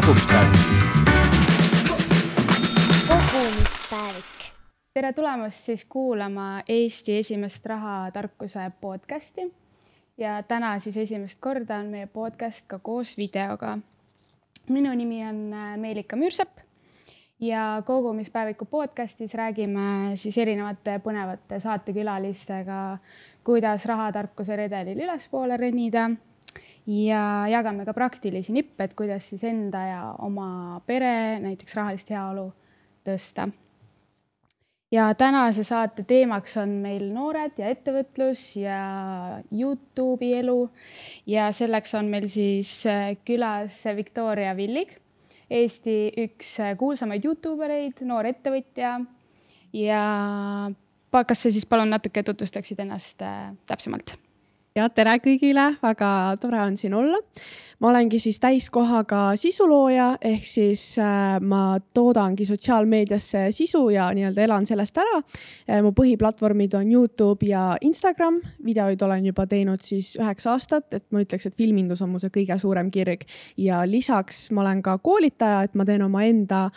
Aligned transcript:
kogumispäev. 0.00 0.46
kogumispäevik. 3.08 4.24
tere 4.94 5.12
tulemast 5.12 5.64
siis 5.64 5.84
kuulama 5.84 6.62
Eesti 6.68 7.18
esimest 7.18 7.66
rahatarkuse 7.66 8.70
podcasti. 8.80 9.54
ja 10.18 10.42
täna 10.42 10.78
siis 10.78 10.96
esimest 10.96 11.40
korda 11.40 11.76
on 11.76 11.86
meie 11.86 12.06
podcast 12.06 12.66
ka 12.66 12.78
koos 12.78 13.16
videoga. 13.16 13.78
minu 14.68 14.94
nimi 14.94 15.26
on 15.26 15.52
äh, 15.52 15.76
Meelika 15.76 16.16
Müürsepp 16.16 16.60
ja 17.40 17.82
kogumispäeviku 17.86 18.64
podcastis 18.64 19.34
räägime 19.34 20.14
siis 20.14 20.38
erinevate 20.38 21.00
põnevate 21.04 21.60
saatekülalistega, 21.60 22.98
kuidas 23.44 23.84
rahatarkuse 23.86 24.56
redelil 24.56 25.00
ülespoole 25.00 25.56
ronida 25.56 26.10
ja 26.88 27.22
jagame 27.52 27.84
ka 27.84 27.92
praktilisi 27.96 28.54
nippe, 28.56 28.88
et 28.88 28.94
kuidas 28.96 29.28
siis 29.30 29.44
enda 29.44 29.84
ja 29.86 30.02
oma 30.24 30.80
pere 30.86 31.38
näiteks 31.44 31.76
rahalist 31.76 32.10
heaolu 32.10 32.48
tõsta. 33.04 33.48
ja 34.92 35.10
tänase 35.14 35.64
saate 35.64 36.02
teemaks 36.08 36.56
on 36.56 36.78
meil 36.84 37.10
noored 37.12 37.58
ja 37.60 37.68
ettevõtlus 37.68 38.56
ja 38.56 38.78
Youtube'i 39.52 40.38
elu 40.40 40.70
ja 41.26 41.52
selleks 41.52 41.94
on 41.94 42.08
meil 42.08 42.28
siis 42.32 42.84
külas 43.24 43.84
Viktoria 43.96 44.56
Villig 44.56 44.96
Eesti 45.48 46.12
üks 46.26 46.58
kuulsamaid 46.76 47.24
Youtube 47.24 47.64
ereid, 47.64 48.02
noor 48.04 48.28
ettevõtja. 48.28 48.98
ja 49.72 50.02
kas 51.10 51.42
sa 51.42 51.52
siis 51.52 51.64
palun 51.66 51.88
natuke 51.90 52.22
tutvustaksid 52.22 52.80
ennast 52.84 53.24
äh, 53.24 53.54
täpsemalt? 53.66 54.18
Ja 54.78 54.86
tere 54.94 55.16
kõigile, 55.22 55.72
väga 55.82 56.10
tore 56.40 56.60
on 56.62 56.76
siin 56.78 56.94
olla. 56.94 57.18
ma 57.78 57.92
olengi 57.92 58.18
siis 58.18 58.40
täiskohaga 58.42 59.36
sisulooja 59.38 60.06
ehk 60.26 60.46
siis 60.46 60.82
äh, 60.98 61.38
ma 61.40 61.78
toodangi 61.94 62.42
sotsiaalmeediasse 62.46 63.44
sisu 63.54 63.84
ja 63.94 64.08
nii-öelda 64.14 64.42
elan 64.42 64.66
sellest 64.66 64.98
ära. 64.98 65.20
Äh, 65.70 65.82
mu 65.82 65.92
põhiplatvormid 65.94 66.74
on 66.74 66.90
Youtube 66.92 67.46
ja 67.46 67.76
Instagram, 67.80 68.40
videoid 68.64 69.02
olen 69.02 69.26
juba 69.30 69.46
teinud 69.46 69.82
siis 69.82 70.16
üheksa 70.18 70.56
aastat, 70.56 70.90
et 70.94 71.06
ma 71.14 71.22
ütleks, 71.22 71.46
et 71.46 71.58
filmindus 71.58 72.02
on 72.02 72.10
mu 72.14 72.22
see 72.22 72.34
kõige 72.34 72.58
suurem 72.58 72.90
kirg 72.90 73.22
ja 73.56 73.84
lisaks 73.86 74.48
ma 74.50 74.66
olen 74.66 74.82
ka 74.82 74.98
koolitaja, 74.98 75.62
et 75.68 75.78
ma 75.78 75.86
teen 75.86 76.02
omaenda 76.06 76.68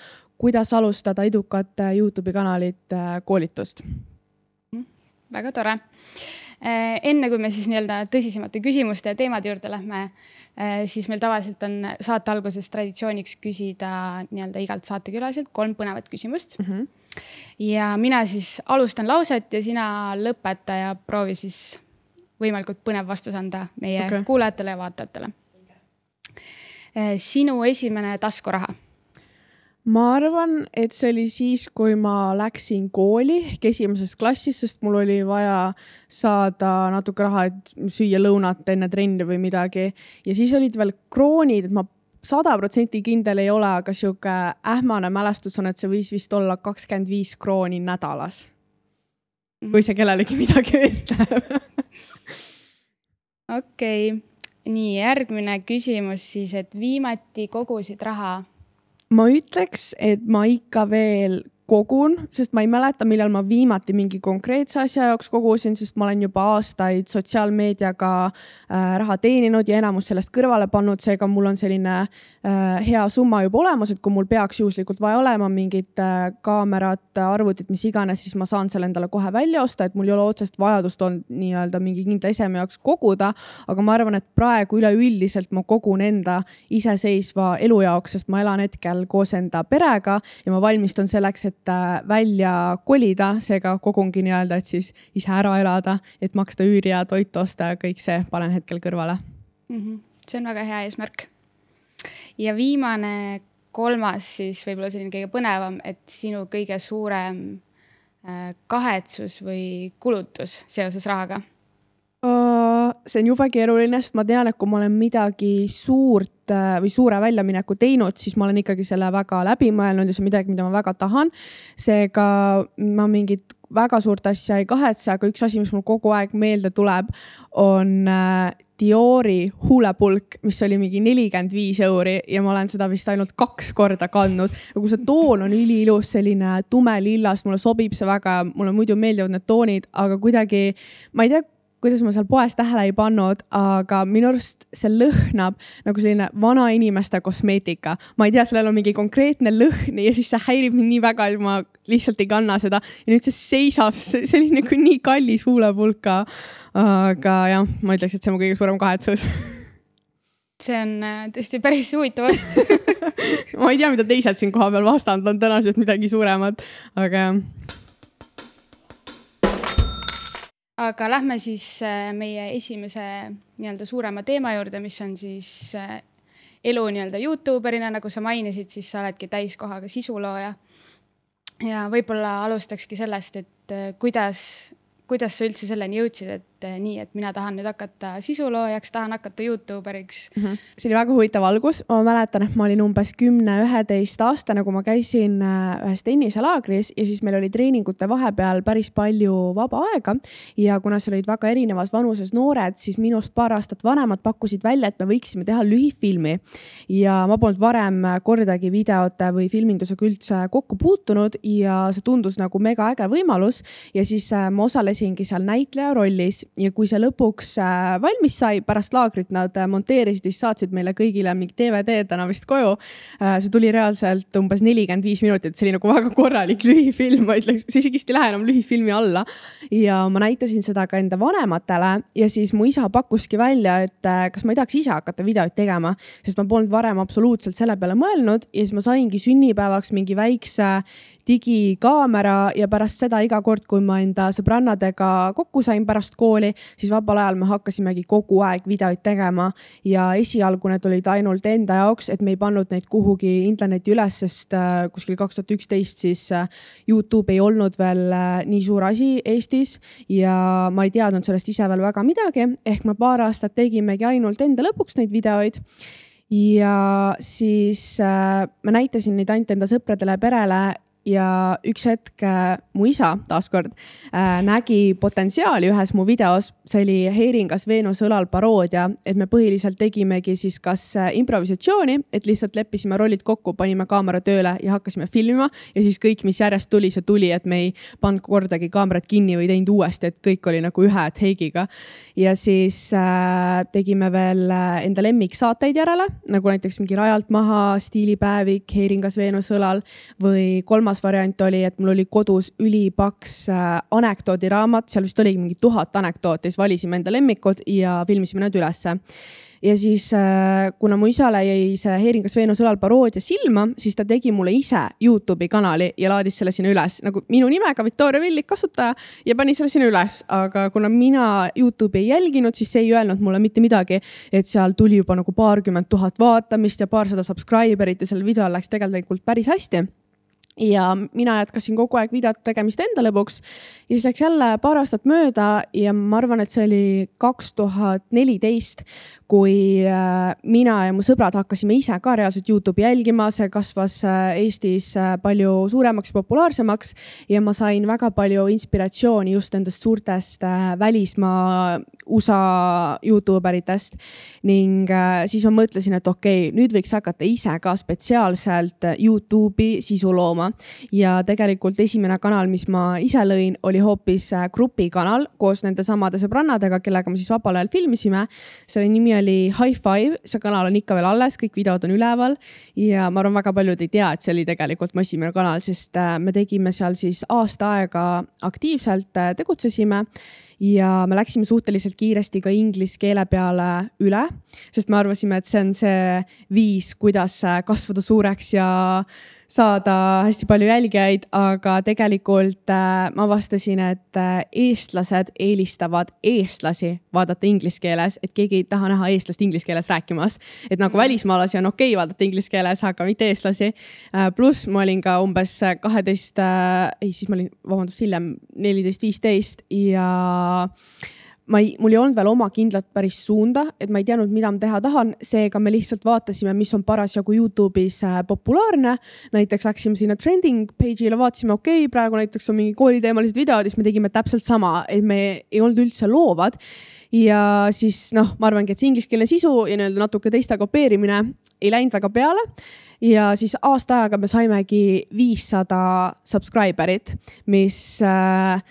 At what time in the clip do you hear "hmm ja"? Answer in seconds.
16.65-17.95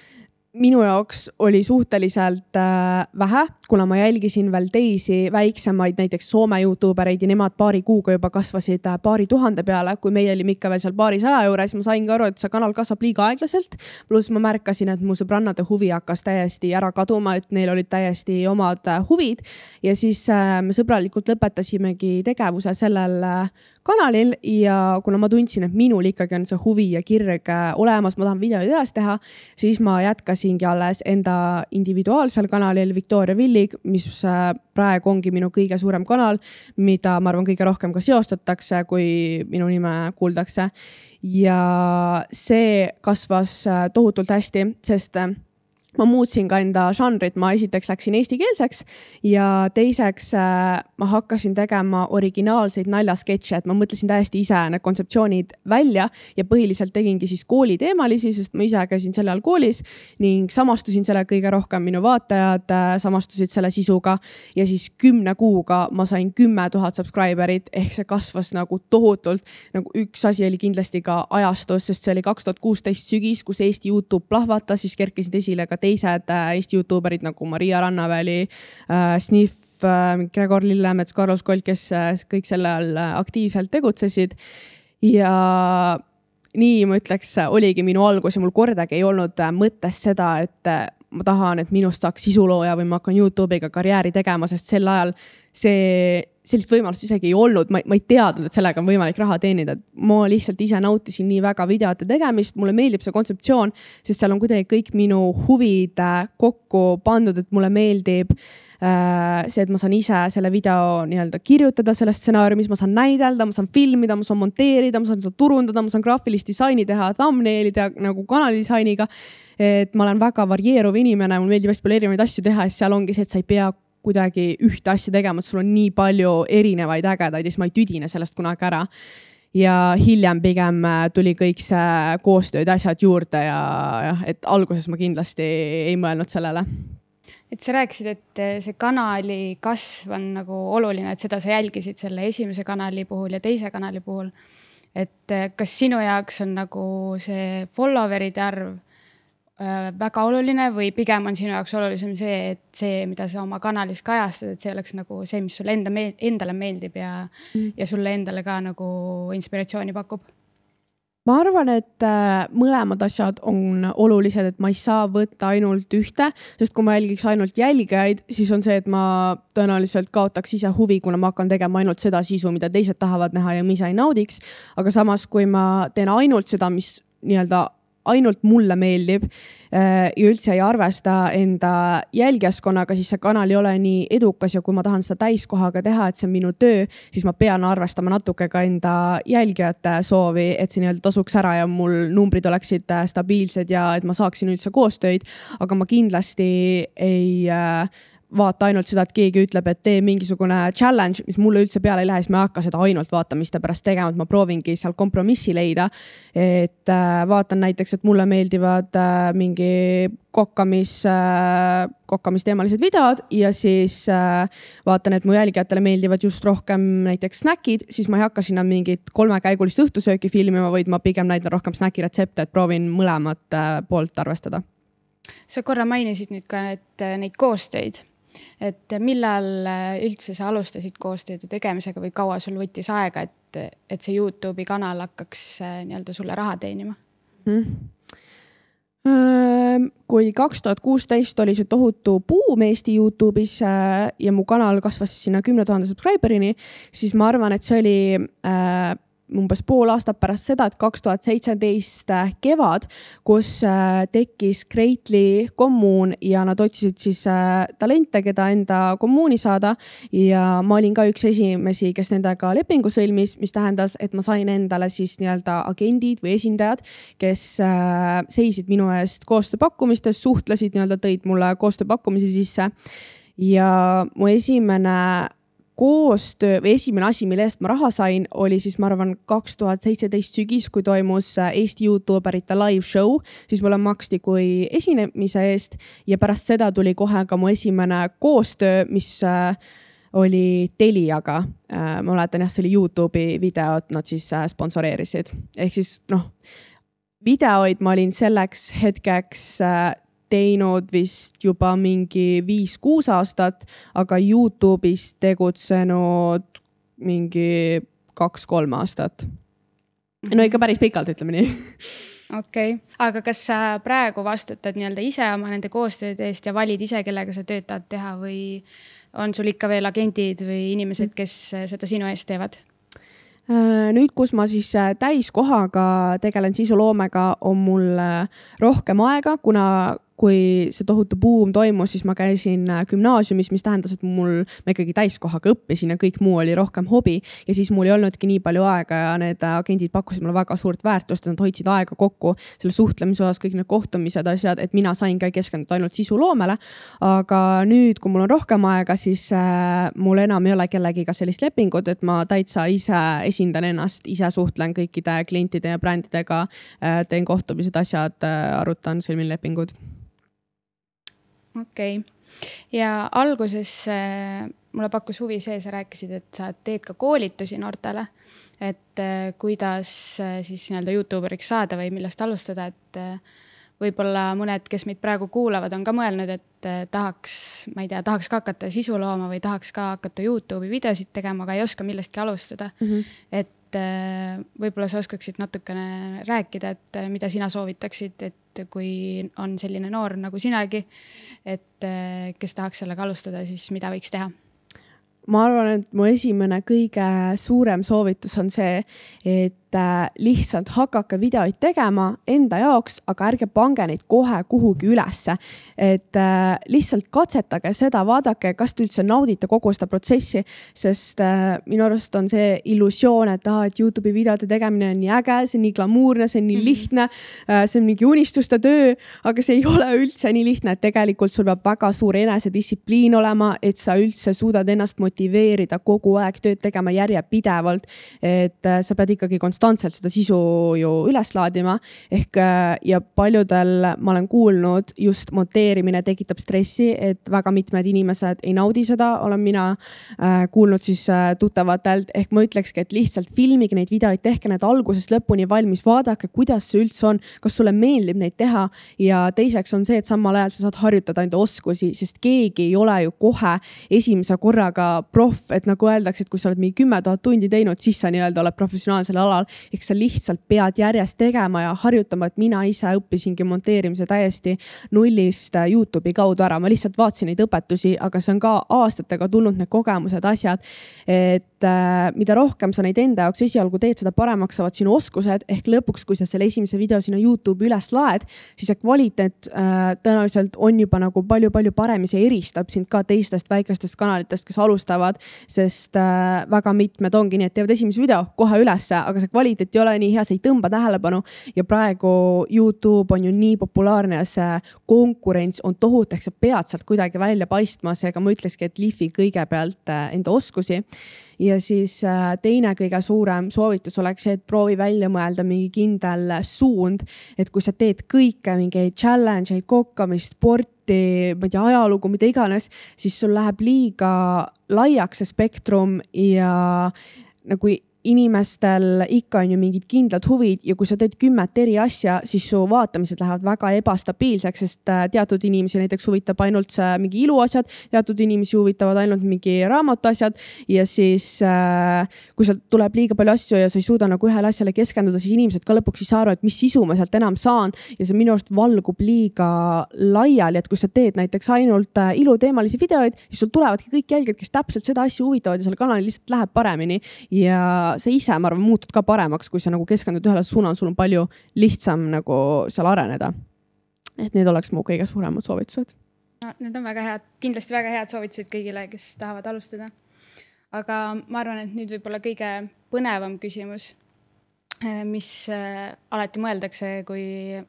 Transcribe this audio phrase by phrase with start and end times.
[0.53, 7.03] minu jaoks oli suhteliselt äh, vähe, kuna ma jälgisin veel teisi väiksemaid, näiteks Soome Youtube
[7.03, 10.71] ereid ja nemad paari kuuga juba kasvasid äh, paari tuhande peale, kui meie olime ikka
[10.71, 11.75] veel seal paarisaja juures.
[11.75, 13.77] ma sain ka aru, et see kanal kasvab liiga aeglaselt.
[14.09, 18.43] pluss ma märkasin, et mu sõbrannade huvi hakkas täiesti ära kaduma, et neil olid täiesti
[18.51, 19.47] omad äh, huvid
[19.83, 20.27] ja siis
[20.63, 23.23] me sõbralikult lõpetasimegi tegevuse sellel
[23.83, 28.19] kanalil ja kuna ma tundsin, et minul ikkagi on see huvi ja kirg äh, olemas,
[28.19, 29.19] ma tahan videoid edasi teha,
[29.57, 35.51] siis ma jätkasin alustasingi alles enda individuaalsel kanalil Victoria Villig, mis äh, praegu ongi minu
[35.51, 36.39] kõige suurem kanal,
[36.77, 40.71] mida ma arvan, kõige rohkem ka seostatakse, kui minu nime kuuldakse.
[41.23, 45.17] ja see kasvas äh, tohutult hästi, sest
[45.99, 48.85] ma muutsin ka enda žanrit, ma esiteks läksin eestikeelseks
[49.27, 55.57] ja teiseks äh, ma hakkasin tegema originaalseid naljasketše, et ma mõtlesin täiesti ise need kontseptsioonid
[55.69, 56.07] välja
[56.37, 59.83] ja põhiliselt tegingi siis kooliteemalisi, sest ma ise käisin sel ajal koolis
[60.23, 64.17] ning samastusin sellega kõige rohkem, minu vaatajad äh, samastusid selle sisuga
[64.57, 69.43] ja siis kümne kuuga ma sain kümme tuhat subscriber'it ehk see kasvas nagu tohutult.
[69.75, 73.61] nagu üks asi oli kindlasti ka ajastus, sest see oli kaks tuhat kuusteist sügis, kus
[73.61, 79.17] Eesti Youtube plahvatas, siis kerkisid esile ka teised äh, Eesti Youtuberid nagu Maria Rannaväli äh,,
[79.19, 81.89] Sniff äh,, Gregor Lillemets, Carlos Kolt, kes
[82.31, 84.37] kõik selle all aktiivselt tegutsesid.
[85.03, 85.35] ja
[86.61, 91.27] nii ma ütleks, oligi minu algus ja mul kordagi ei olnud mõttes seda, et ma
[91.27, 95.11] tahan, et minust saaks sisulooja või ma hakkan Youtube'iga karjääri tegema, sest sel ajal
[95.51, 99.39] see, sellist võimalust isegi ei olnud, ma, ma ei teadnud, et sellega on võimalik raha
[99.43, 99.75] teenida.
[99.95, 103.75] ma lihtsalt ise nautisin nii väga videote tegemist, mulle meeldib see kontseptsioon,
[104.07, 109.61] sest seal on kuidagi kõik minu huvid äh, kokku pandud, et mulle meeldib äh, see,
[109.61, 113.69] et ma saan ise selle video nii-öelda kirjutada selles stsenaariumis, ma saan näidelda, ma saan
[113.69, 117.91] filmida, ma saan monteerida, ma saan seda turundada, ma saan graafilist disaini teha, thumbnail'i teha
[118.01, 119.09] nagu kanali disainiga.
[119.61, 122.95] et ma olen väga varieeruv inimene, mulle meeldib hästi palju erinevaid asju teha ja seal
[122.97, 123.67] ongi see, et sa ei pea
[124.01, 127.75] kuidagi ühte asja tegema, et sul on nii palju erinevaid ägedaid ja siis ma ei
[127.77, 128.87] tüdine sellest kunagi ära.
[129.55, 133.61] ja hiljem pigem äh, tuli kõik see koostööd, asjad juurde ja
[134.07, 135.45] jah, et alguses ma kindlasti
[135.91, 136.65] ei mõelnud sellele
[137.51, 141.99] et sa rääkisid, et äh, see kanali kasv on nagu oluline, et seda sa jälgisid
[141.99, 144.31] selle esimese kanali puhul ja teise kanali puhul.
[144.95, 146.85] et äh, kas sinu jaoks on nagu
[147.19, 148.79] see follower'ide arv
[149.61, 153.59] Äh, väga oluline või pigem on sinu jaoks olulisem see, et see, mida sa oma
[153.61, 157.89] kanalis kajastad, et see oleks nagu see, mis sulle enda, endale meeldib ja mm., ja
[157.89, 158.87] sulle endale ka nagu
[159.37, 160.25] inspiratsiooni pakub?
[161.29, 166.31] Ma arvan, et äh, mõlemad asjad on olulised, et ma ei saa võtta ainult ühte,
[166.61, 169.03] sest kui ma jälgiks ainult jälgijaid, siis on see, et ma
[169.57, 173.59] tõenäoliselt kaotaks ise huvi, kuna ma hakkan tegema ainult seda sisu, mida teised tahavad näha
[173.59, 174.41] ja ma ise ei naudiks.
[174.81, 177.67] aga samas, kui ma teen ainult seda, mis nii-öelda
[178.09, 183.75] ainult mulle meeldib äh, ja üldse ei arvesta enda jälgijaskonnaga, siis see kanal ei ole
[183.79, 187.27] nii edukas ja kui ma tahan seda täiskohaga teha, et see on minu töö, siis
[187.29, 188.95] ma pean arvestama natuke ka enda
[189.29, 194.09] jälgijate soovi, et see nii-öelda tasuks ära ja mul numbrid oleksid äh, stabiilsed ja et
[194.09, 195.27] ma saaksin üldse koostöid.
[195.61, 196.51] aga ma kindlasti
[196.97, 197.91] ei äh,
[198.37, 202.09] vaata ainult seda, et keegi ütleb, et tee mingisugune challenge, mis mulle üldse peale ei
[202.09, 205.55] lähe, siis ma ei hakka seda ainult vaatamiste pärast tegema, et ma proovingi seal kompromissi
[205.57, 205.89] leida.
[206.35, 214.09] et äh, vaatan näiteks, et mulle meeldivad äh, mingi kokkamis äh,, kokkamisteemalised videod ja siis
[214.09, 214.47] äh,
[214.87, 219.11] vaatan, et mu jälgijatele meeldivad just rohkem näiteks snäkid, siis ma ei hakka sinna mingit
[219.13, 224.63] kolmekäigulist õhtusööki filmima, vaid ma pigem näitan rohkem snäkiretsepte, et proovin mõlemat äh, poolt arvestada
[225.51, 228.01] sa korra mainisid nüüd ka et neid koostöid
[228.61, 234.01] et millal äh, üldse sa alustasid koostööde tegemisega või kaua sul võttis aega, et, et
[234.01, 236.95] see Youtube'i kanal hakkaks äh, nii-öelda sulle raha teenima
[237.47, 237.89] mm.?
[240.11, 245.15] kui kaks tuhat kuusteist oli see tohutu buum Eesti Youtube'is äh, ja mu kanal kasvas
[245.25, 246.53] sinna kümne tuhande subscriber'ini,
[246.93, 248.91] siis ma arvan, et see oli äh,
[249.37, 252.87] umbes pool aastat pärast seda, et kaks tuhat seitseteist äh, kevad,
[253.27, 259.75] kus äh, tekkis Greatly kommuun ja nad otsisid siis äh, talente, keda enda kommuuni saada.
[260.13, 264.49] ja ma olin ka üks esimesi, kes nendega lepingu sõlmis, mis tähendas, et ma sain
[264.49, 266.83] endale siis nii-öelda agendid või esindajad,
[267.21, 267.43] kes
[268.35, 272.71] seisid minu eest koostööpakkumistes, suhtlesid nii-öelda, tõid mulle koostööpakkumisi sisse
[273.41, 273.71] ja
[274.15, 275.31] mu esimene
[275.81, 279.81] koostöö või esimene asi, mille eest ma raha sain, oli siis, ma arvan, kaks tuhat
[279.87, 283.17] seitseteist sügis, kui toimus äh, Eesti Youtuberite live show,
[283.49, 285.79] siis mulle maksti kui esinemise eest
[286.11, 289.57] ja pärast seda tuli kohe ka mu esimene koostöö, mis äh,
[290.13, 291.39] oli Teliaga.
[291.73, 296.29] Äh, ma mäletan jah, see oli Youtube'i videot, nad siis sponsoreerisid, ehk siis noh,
[297.25, 299.49] videoid ma olin selleks hetkeks
[300.31, 306.63] teinud vist juba mingi viis-kuus aastat, aga Youtube'is tegutsenud
[307.01, 307.81] mingi
[308.15, 309.27] kaks-kolm aastat.
[310.35, 311.51] no ikka päris pikalt, ütleme nii
[312.39, 316.81] okei okay., aga kas sa praegu vastutad nii-öelda ise oma nende koostööde eest ja valid
[316.81, 318.41] ise, kellega sa tööd tahad teha või
[319.19, 321.39] on sul ikka veel agendid või inimesed, kes
[321.73, 322.61] seda sinu eest teevad?
[323.51, 329.65] Äh, nüüd, kus ma siis äh, täiskohaga tegelen sisuloomega, on mul äh, rohkem aega, kuna
[330.21, 334.75] kui see tohutu buum toimus, siis ma käisin äh, gümnaasiumis, mis tähendas, et mul, ma
[334.75, 337.21] ikkagi täiskohaga õppisin ja kõik muu oli rohkem hobi.
[337.49, 340.85] ja siis mul ei olnudki nii palju aega ja need agendid pakkusid mulle väga suurt
[340.85, 345.19] väärtust, nad hoidsid aega kokku selle suhtlemise osas, kõik need kohtumised, asjad, et mina sain
[345.19, 346.59] ka keskenduda ainult sisuloomele.
[347.01, 351.43] aga nüüd, kui mul on rohkem aega, siis äh, mul enam ei ole kellegiga sellist
[351.43, 357.25] lepingut, et ma täitsa ise esindan ennast, ise suhtlen kõikide klientide ja brändidega äh,, teen
[357.25, 359.73] kohtumised, asjad äh,, arutan, sõlmin lepingud
[361.55, 362.17] okei okay.,
[362.73, 368.07] ja alguses äh, mulle pakkus huvi see, sa rääkisid, et sa teed ka koolitusi noortele.
[368.61, 372.99] et äh, kuidas äh, siis nii-öelda Youtuberiks saada või millest alustada, et
[373.81, 377.35] võib-olla mõned, kes meid praegu kuulavad, on ka mõelnud, et tahaks,
[377.75, 381.47] ma ei tea, tahaks ka hakata sisu looma või tahaks ka hakata Youtube'i videosid tegema,
[381.47, 382.87] aga ei oska millestki alustada mm.
[382.87, 383.17] -hmm.
[383.33, 383.49] et
[383.79, 389.91] eh, võib-olla sa oskaksid natukene rääkida, et eh, mida sina soovitaksid, et kui on selline
[389.93, 390.83] noor nagu sinagi,
[391.47, 391.87] et
[392.37, 394.27] kes tahaks sellega alustada, siis mida võiks teha?
[395.31, 397.07] Ma arvan, et mu esimene kõige
[397.39, 398.81] suurem soovitus on see,
[399.23, 405.37] et äh, lihtsalt hakake videoid tegema enda jaoks, aga ärge pange neid kohe kuhugi ülesse.
[405.79, 410.43] et äh, lihtsalt katsetage seda, vaadake, kas te üldse naudite kogu seda protsessi,
[410.75, 415.13] sest äh, minu arust on see illusioon, et aa, et Youtube'i videote tegemine on nii
[415.21, 416.65] äge, see on nii glamuurne, see on nii -hmm.
[416.65, 417.09] lihtne,
[417.67, 421.45] see on mingi unistuste töö, aga see ei ole üldse nii lihtne, et tegelikult sul
[421.49, 426.91] peab väga suur enesedistsipliin olema, et sa üldse suudad ennast motiveerida kogu aeg tööd tegema
[426.91, 427.87] järjepidevalt.
[428.23, 430.39] et sa pead ikkagi konstantselt seda sisu
[430.81, 431.79] ju üles laadima.
[432.11, 438.43] Ehk äh, ja paljudel ma olen kuulnud, just monteerimine tekitab stressi, et väga mitmed inimesed
[438.43, 439.67] ei naudi seda, olen mina
[440.19, 444.65] äh, kuulnud siis äh, tuttavatelt, ehk ma ütlekski, et lihtsalt filmige neid videoid, tehke need
[444.67, 448.69] algusest lõpuni valmis, vaadake, kuidas see üldse on, kas sulle meeldib neid teha.
[449.01, 452.77] Ja teiseks on see, et samal ajal sa saad harjutada enda oskusi, sest keegi ei
[452.79, 453.57] ole ju kohe
[453.93, 457.81] esimese korraga proff, et nagu öeldakse, et kui sa oled mingi kümme tuhat tundi teinud,
[457.83, 459.49] siis sa nii-öelda oled professionaalsel alal.
[459.75, 464.57] Eks sa lihtsalt pead järjest tegema ja harjutama, et mina ise õppisingi monteerimise täiesti
[464.97, 469.29] nullist äh, Youtube'i kaudu ära, ma lihtsalt vaatasin neid õpetusi, aga see on ka aastatega
[469.29, 470.63] tulnud need kogemused, asjad.
[471.07, 475.47] et äh, mida rohkem sa neid enda jaoks esialgu teed, seda paremaks saavad sinu oskused.
[475.51, 478.27] Ehk lõpuks, kui sa selle esimese video sinna Youtube'i üles laed,
[478.57, 483.03] siis see kvaliteet äh, tõenäoliselt on juba nagu palju-palju parem ja see eristab sind ka
[483.07, 488.23] teistest väikestest kanalitest, kes alustavad sest äh, väga mitmed ongi nii, et teevad esimese video
[488.39, 491.23] kohe ülesse, aga see kvaliteet ei ole nii hea, see ei tõmba tähelepanu.
[491.57, 492.13] ja praegu
[492.51, 497.21] Youtube on ju nii populaarne ja see konkurents on tohutu, eks sa pead sealt kuidagi
[497.21, 500.83] välja paistma, seega ma ütlekski, et lihvi kõigepealt enda oskusi
[501.41, 506.37] ja siis äh, teine kõige suurem soovitus oleks see, et proovi välja mõelda mingi kindel
[506.47, 507.05] suund.
[507.39, 512.29] et kui sa teed kõike, mingeid challenge eid, kokkamist, sporti, ma ei tea, ajalugu, mida
[512.29, 514.13] iganes, siis sul läheb liiga
[514.71, 516.91] laiaks see spektrum ja
[517.49, 517.73] nagu
[518.09, 522.47] inimestel ikka on ju mingid kindlad huvid ja kui sa teed kümmet eri asja, siis
[522.49, 527.69] su vaatamised lähevad väga ebastabiilseks, sest äh, teatud inimesi näiteks huvitab ainult see mingi iluasjad,
[527.93, 530.39] teatud inimesi huvitavad ainult mingi raamatuasjad
[530.73, 534.49] ja siis äh, kui sealt tuleb liiga palju asju ja sa ei suuda nagu ühele
[534.49, 537.37] asjale keskenduda, siis inimesed ka lõpuks ei saa aru, et mis sisu ma sealt enam
[537.41, 539.51] saan ja see minu arust valgub liiga
[539.93, 544.41] laiali, et kui sa teed näiteks ainult äh, iluteemalisi videoid, siis sul tulevadki kõik jälgijad,
[544.41, 547.01] kes täpselt seda asja huvitavad ja sellel kanalil lihtsalt läheb paremini
[547.35, 547.61] ja
[547.99, 550.97] sa ise, ma arvan, muutud ka paremaks, kui sa nagu keskendud ühele suunale, sul on
[550.99, 551.27] palju
[551.59, 552.37] lihtsam nagu
[552.69, 553.33] seal areneda.
[554.21, 555.95] et need oleks mu kõige suuremad soovitused
[556.45, 556.53] no,.
[556.59, 559.91] Need on väga head, kindlasti väga head soovitused kõigile, kes tahavad alustada.
[560.73, 562.51] aga ma arvan, et nüüd võib-olla kõige
[562.93, 563.95] põnevam küsimus,
[564.85, 567.25] eh, mis eh, alati mõeldakse, kui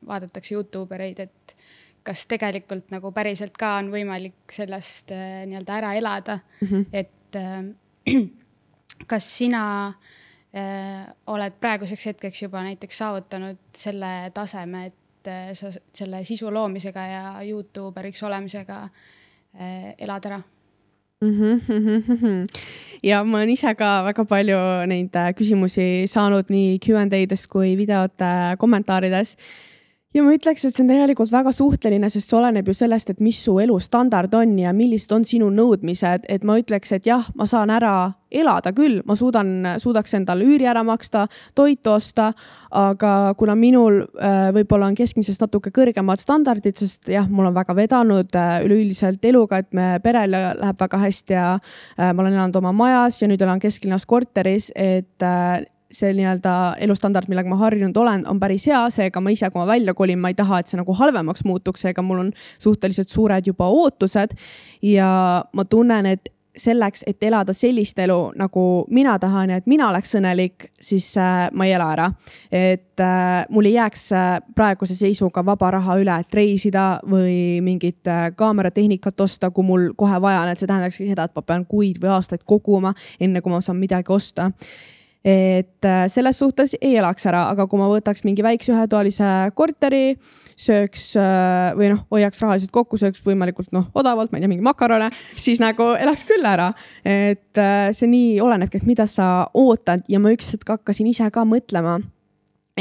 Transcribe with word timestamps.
vaadatakse 0.08 0.54
Youtube 0.54 0.96
ereid, 0.98 1.24
et 1.26 1.56
kas 2.06 2.26
tegelikult 2.30 2.92
nagu 2.94 3.12
päriselt 3.14 3.58
ka 3.58 3.76
on 3.80 3.92
võimalik 3.94 4.54
sellest 4.54 5.14
eh, 5.14 5.42
nii-öelda 5.50 5.80
ära 5.82 5.96
elada 5.98 6.40
mm, 6.62 6.68
-hmm. 6.68 6.86
et 6.94 7.12
kas 9.08 9.28
sina 9.38 9.64
äh, 9.88 11.06
oled 11.28 11.60
praeguseks 11.60 12.06
hetkeks 12.12 12.44
juba 12.44 12.64
näiteks 12.64 12.98
saavutanud 13.04 13.60
selle 13.76 14.32
taseme, 14.34 14.86
et 14.92 15.28
äh, 15.28 15.52
sa 15.58 15.72
selle 15.94 16.24
sisu 16.28 16.54
loomisega 16.54 17.06
ja 17.08 17.24
Youtuberiks 17.48 18.24
olemisega 18.24 18.84
äh, 18.84 19.94
elad 19.98 20.26
ära 20.26 20.42
mm? 21.22 21.32
-hmm. 21.32 22.48
ja 23.04 23.24
ma 23.24 23.38
olen 23.38 23.50
ise 23.50 23.76
ka 23.76 24.04
väga 24.06 24.26
palju 24.26 24.58
neid 24.88 25.16
äh, 25.16 25.34
küsimusi 25.38 26.08
saanud 26.08 26.50
nii 26.50 26.80
Q 26.80 26.98
and 26.98 27.14
A-des 27.14 27.48
kui 27.48 27.78
videote 27.78 28.32
kommentaarides 28.58 29.38
ja 30.14 30.24
ma 30.24 30.34
ütleks, 30.36 30.66
et 30.66 30.76
see 30.76 30.84
on 30.84 30.92
tegelikult 30.92 31.32
väga 31.32 31.54
suhteline, 31.56 32.10
sest 32.12 32.30
see 32.30 32.38
oleneb 32.40 32.68
ju 32.68 32.76
sellest, 32.76 33.14
et 33.14 33.22
mis 33.24 33.38
su 33.46 33.56
elustandard 33.64 34.34
on 34.36 34.58
ja 34.60 34.74
millised 34.76 35.12
on 35.16 35.26
sinu 35.28 35.48
nõudmised, 35.54 36.28
et 36.32 36.44
ma 36.48 36.58
ütleks, 36.60 36.92
et 36.98 37.08
jah, 37.08 37.30
ma 37.40 37.48
saan 37.48 37.72
ära 37.72 37.94
elada 38.32 38.72
küll, 38.76 39.02
ma 39.08 39.16
suudan, 39.20 39.52
suudaks 39.82 40.16
endale 40.16 40.46
üüri 40.48 40.68
ära 40.70 40.84
maksta, 40.88 41.26
toitu 41.56 41.94
osta, 41.96 42.30
aga 42.76 43.34
kuna 43.40 43.56
minul 43.60 44.02
äh, 44.04 44.52
võib-olla 44.56 44.88
on 44.92 44.96
keskmisest 45.00 45.44
natuke 45.44 45.74
kõrgemad 45.76 46.24
standardid, 46.24 46.80
sest 46.80 47.12
jah, 47.12 47.28
mul 47.32 47.50
on 47.50 47.58
väga 47.58 47.76
vedanud 47.76 48.40
äh, 48.40 48.56
üleüldiselt 48.68 49.26
eluga, 49.28 49.60
et 49.64 49.72
me 49.76 49.94
perel 50.04 50.32
läheb 50.32 50.80
väga 50.80 51.04
hästi 51.06 51.38
ja 51.38 51.50
äh, 51.58 52.12
ma 52.12 52.24
olen 52.24 52.36
elanud 52.36 52.62
oma 52.62 52.72
majas 52.76 53.22
ja 53.22 53.32
nüüd 53.32 53.44
elan 53.44 53.64
kesklinnas 53.64 54.08
korteris, 54.08 54.72
et 54.76 55.24
see 55.92 56.12
nii-öelda 56.18 56.56
elustandard, 56.86 57.30
millega 57.32 57.52
ma 57.52 57.60
harjunud 57.62 57.98
olen, 57.98 58.26
on 58.30 58.40
päris 58.40 58.68
hea, 58.70 58.82
seega 58.94 59.22
ma 59.24 59.34
ise, 59.34 59.50
kui 59.52 59.62
ma 59.62 59.68
välja 59.70 59.96
kolin, 59.98 60.20
ma 60.20 60.32
ei 60.32 60.38
taha, 60.38 60.62
et 60.62 60.72
see 60.72 60.80
nagu 60.80 60.96
halvemaks 60.98 61.46
muutuks, 61.48 61.86
seega 61.86 62.04
mul 62.06 62.26
on 62.26 62.36
suhteliselt 62.60 63.12
suured 63.12 63.48
juba 63.48 63.68
ootused. 63.72 64.38
ja 64.82 65.10
ma 65.54 65.66
tunnen, 65.66 66.06
et 66.06 66.32
selleks, 66.58 67.04
et 67.08 67.24
elada 67.24 67.54
sellist 67.56 68.00
elu, 68.00 68.18
nagu 68.36 68.64
mina 68.92 69.16
tahan 69.20 69.54
ja 69.54 69.60
et 69.62 69.68
mina 69.72 69.88
oleks 69.90 70.16
õnnelik, 70.20 70.68
siis 70.84 71.08
äh, 71.20 71.48
ma 71.56 71.66
ei 71.68 71.74
ela 71.78 71.88
ära. 71.94 72.10
et 72.52 73.00
äh, 73.00 73.46
mul 73.50 73.70
ei 73.70 73.74
jääks 73.74 74.06
äh, 74.12 74.30
praeguse 74.56 74.96
seisuga 74.96 75.46
vaba 75.46 75.72
raha 75.78 75.98
üle, 76.02 76.20
et 76.20 76.34
reisida 76.36 76.86
või 77.08 77.62
mingit 77.64 78.08
äh, 78.08 78.30
kaameratehnikat 78.36 79.22
osta, 79.22 79.52
kui 79.52 79.64
mul 79.64 79.92
kohe 79.96 80.22
vaja 80.22 80.42
on, 80.44 80.52
et 80.52 80.60
see 80.60 80.68
tähendakski 80.68 81.08
seda, 81.08 81.30
et 81.30 81.36
ma 81.36 81.46
pean 81.46 81.66
kuid 81.66 82.02
või 82.04 82.12
aastaid 82.18 82.44
koguma, 82.46 82.94
enne 83.20 83.42
kui 83.42 83.54
ma 83.54 83.62
saan 83.64 83.80
midagi 83.80 84.12
osta 84.12 84.52
et 85.24 85.86
äh, 85.86 86.06
selles 86.10 86.40
suhtes 86.42 86.74
ei 86.82 86.96
elaks 86.98 87.28
ära, 87.30 87.44
aga 87.54 87.68
kui 87.70 87.80
ma 87.82 87.90
võtaks 87.92 88.24
mingi 88.26 88.42
väikse 88.46 88.74
ühetoalise 88.74 89.52
korteri, 89.58 90.16
sööks 90.58 91.12
äh, 91.20 91.74
või 91.78 91.92
noh, 91.94 92.02
hoiaks 92.14 92.42
rahaliselt 92.42 92.74
kokku, 92.74 92.98
sööks 93.02 93.22
võimalikult 93.26 93.70
noh, 93.76 93.86
odavalt, 93.98 94.32
ma 94.32 94.40
ei 94.40 94.46
tea, 94.46 94.52
mingi 94.52 94.66
makarone, 94.66 95.12
siis 95.38 95.62
nagu 95.62 95.92
elaks 95.94 96.26
küll 96.30 96.46
ära. 96.48 96.72
et 97.06 97.62
äh, 97.62 97.92
see 97.94 98.10
nii 98.10 98.40
olenebki, 98.42 98.82
et 98.82 98.90
mida 98.90 99.06
sa 99.10 99.48
ootad 99.54 100.08
ja 100.10 100.22
ma 100.22 100.34
üks 100.34 100.56
hetk 100.56 100.74
hakkasin 100.78 101.14
ise 101.14 101.30
ka 101.34 101.46
mõtlema 101.46 102.00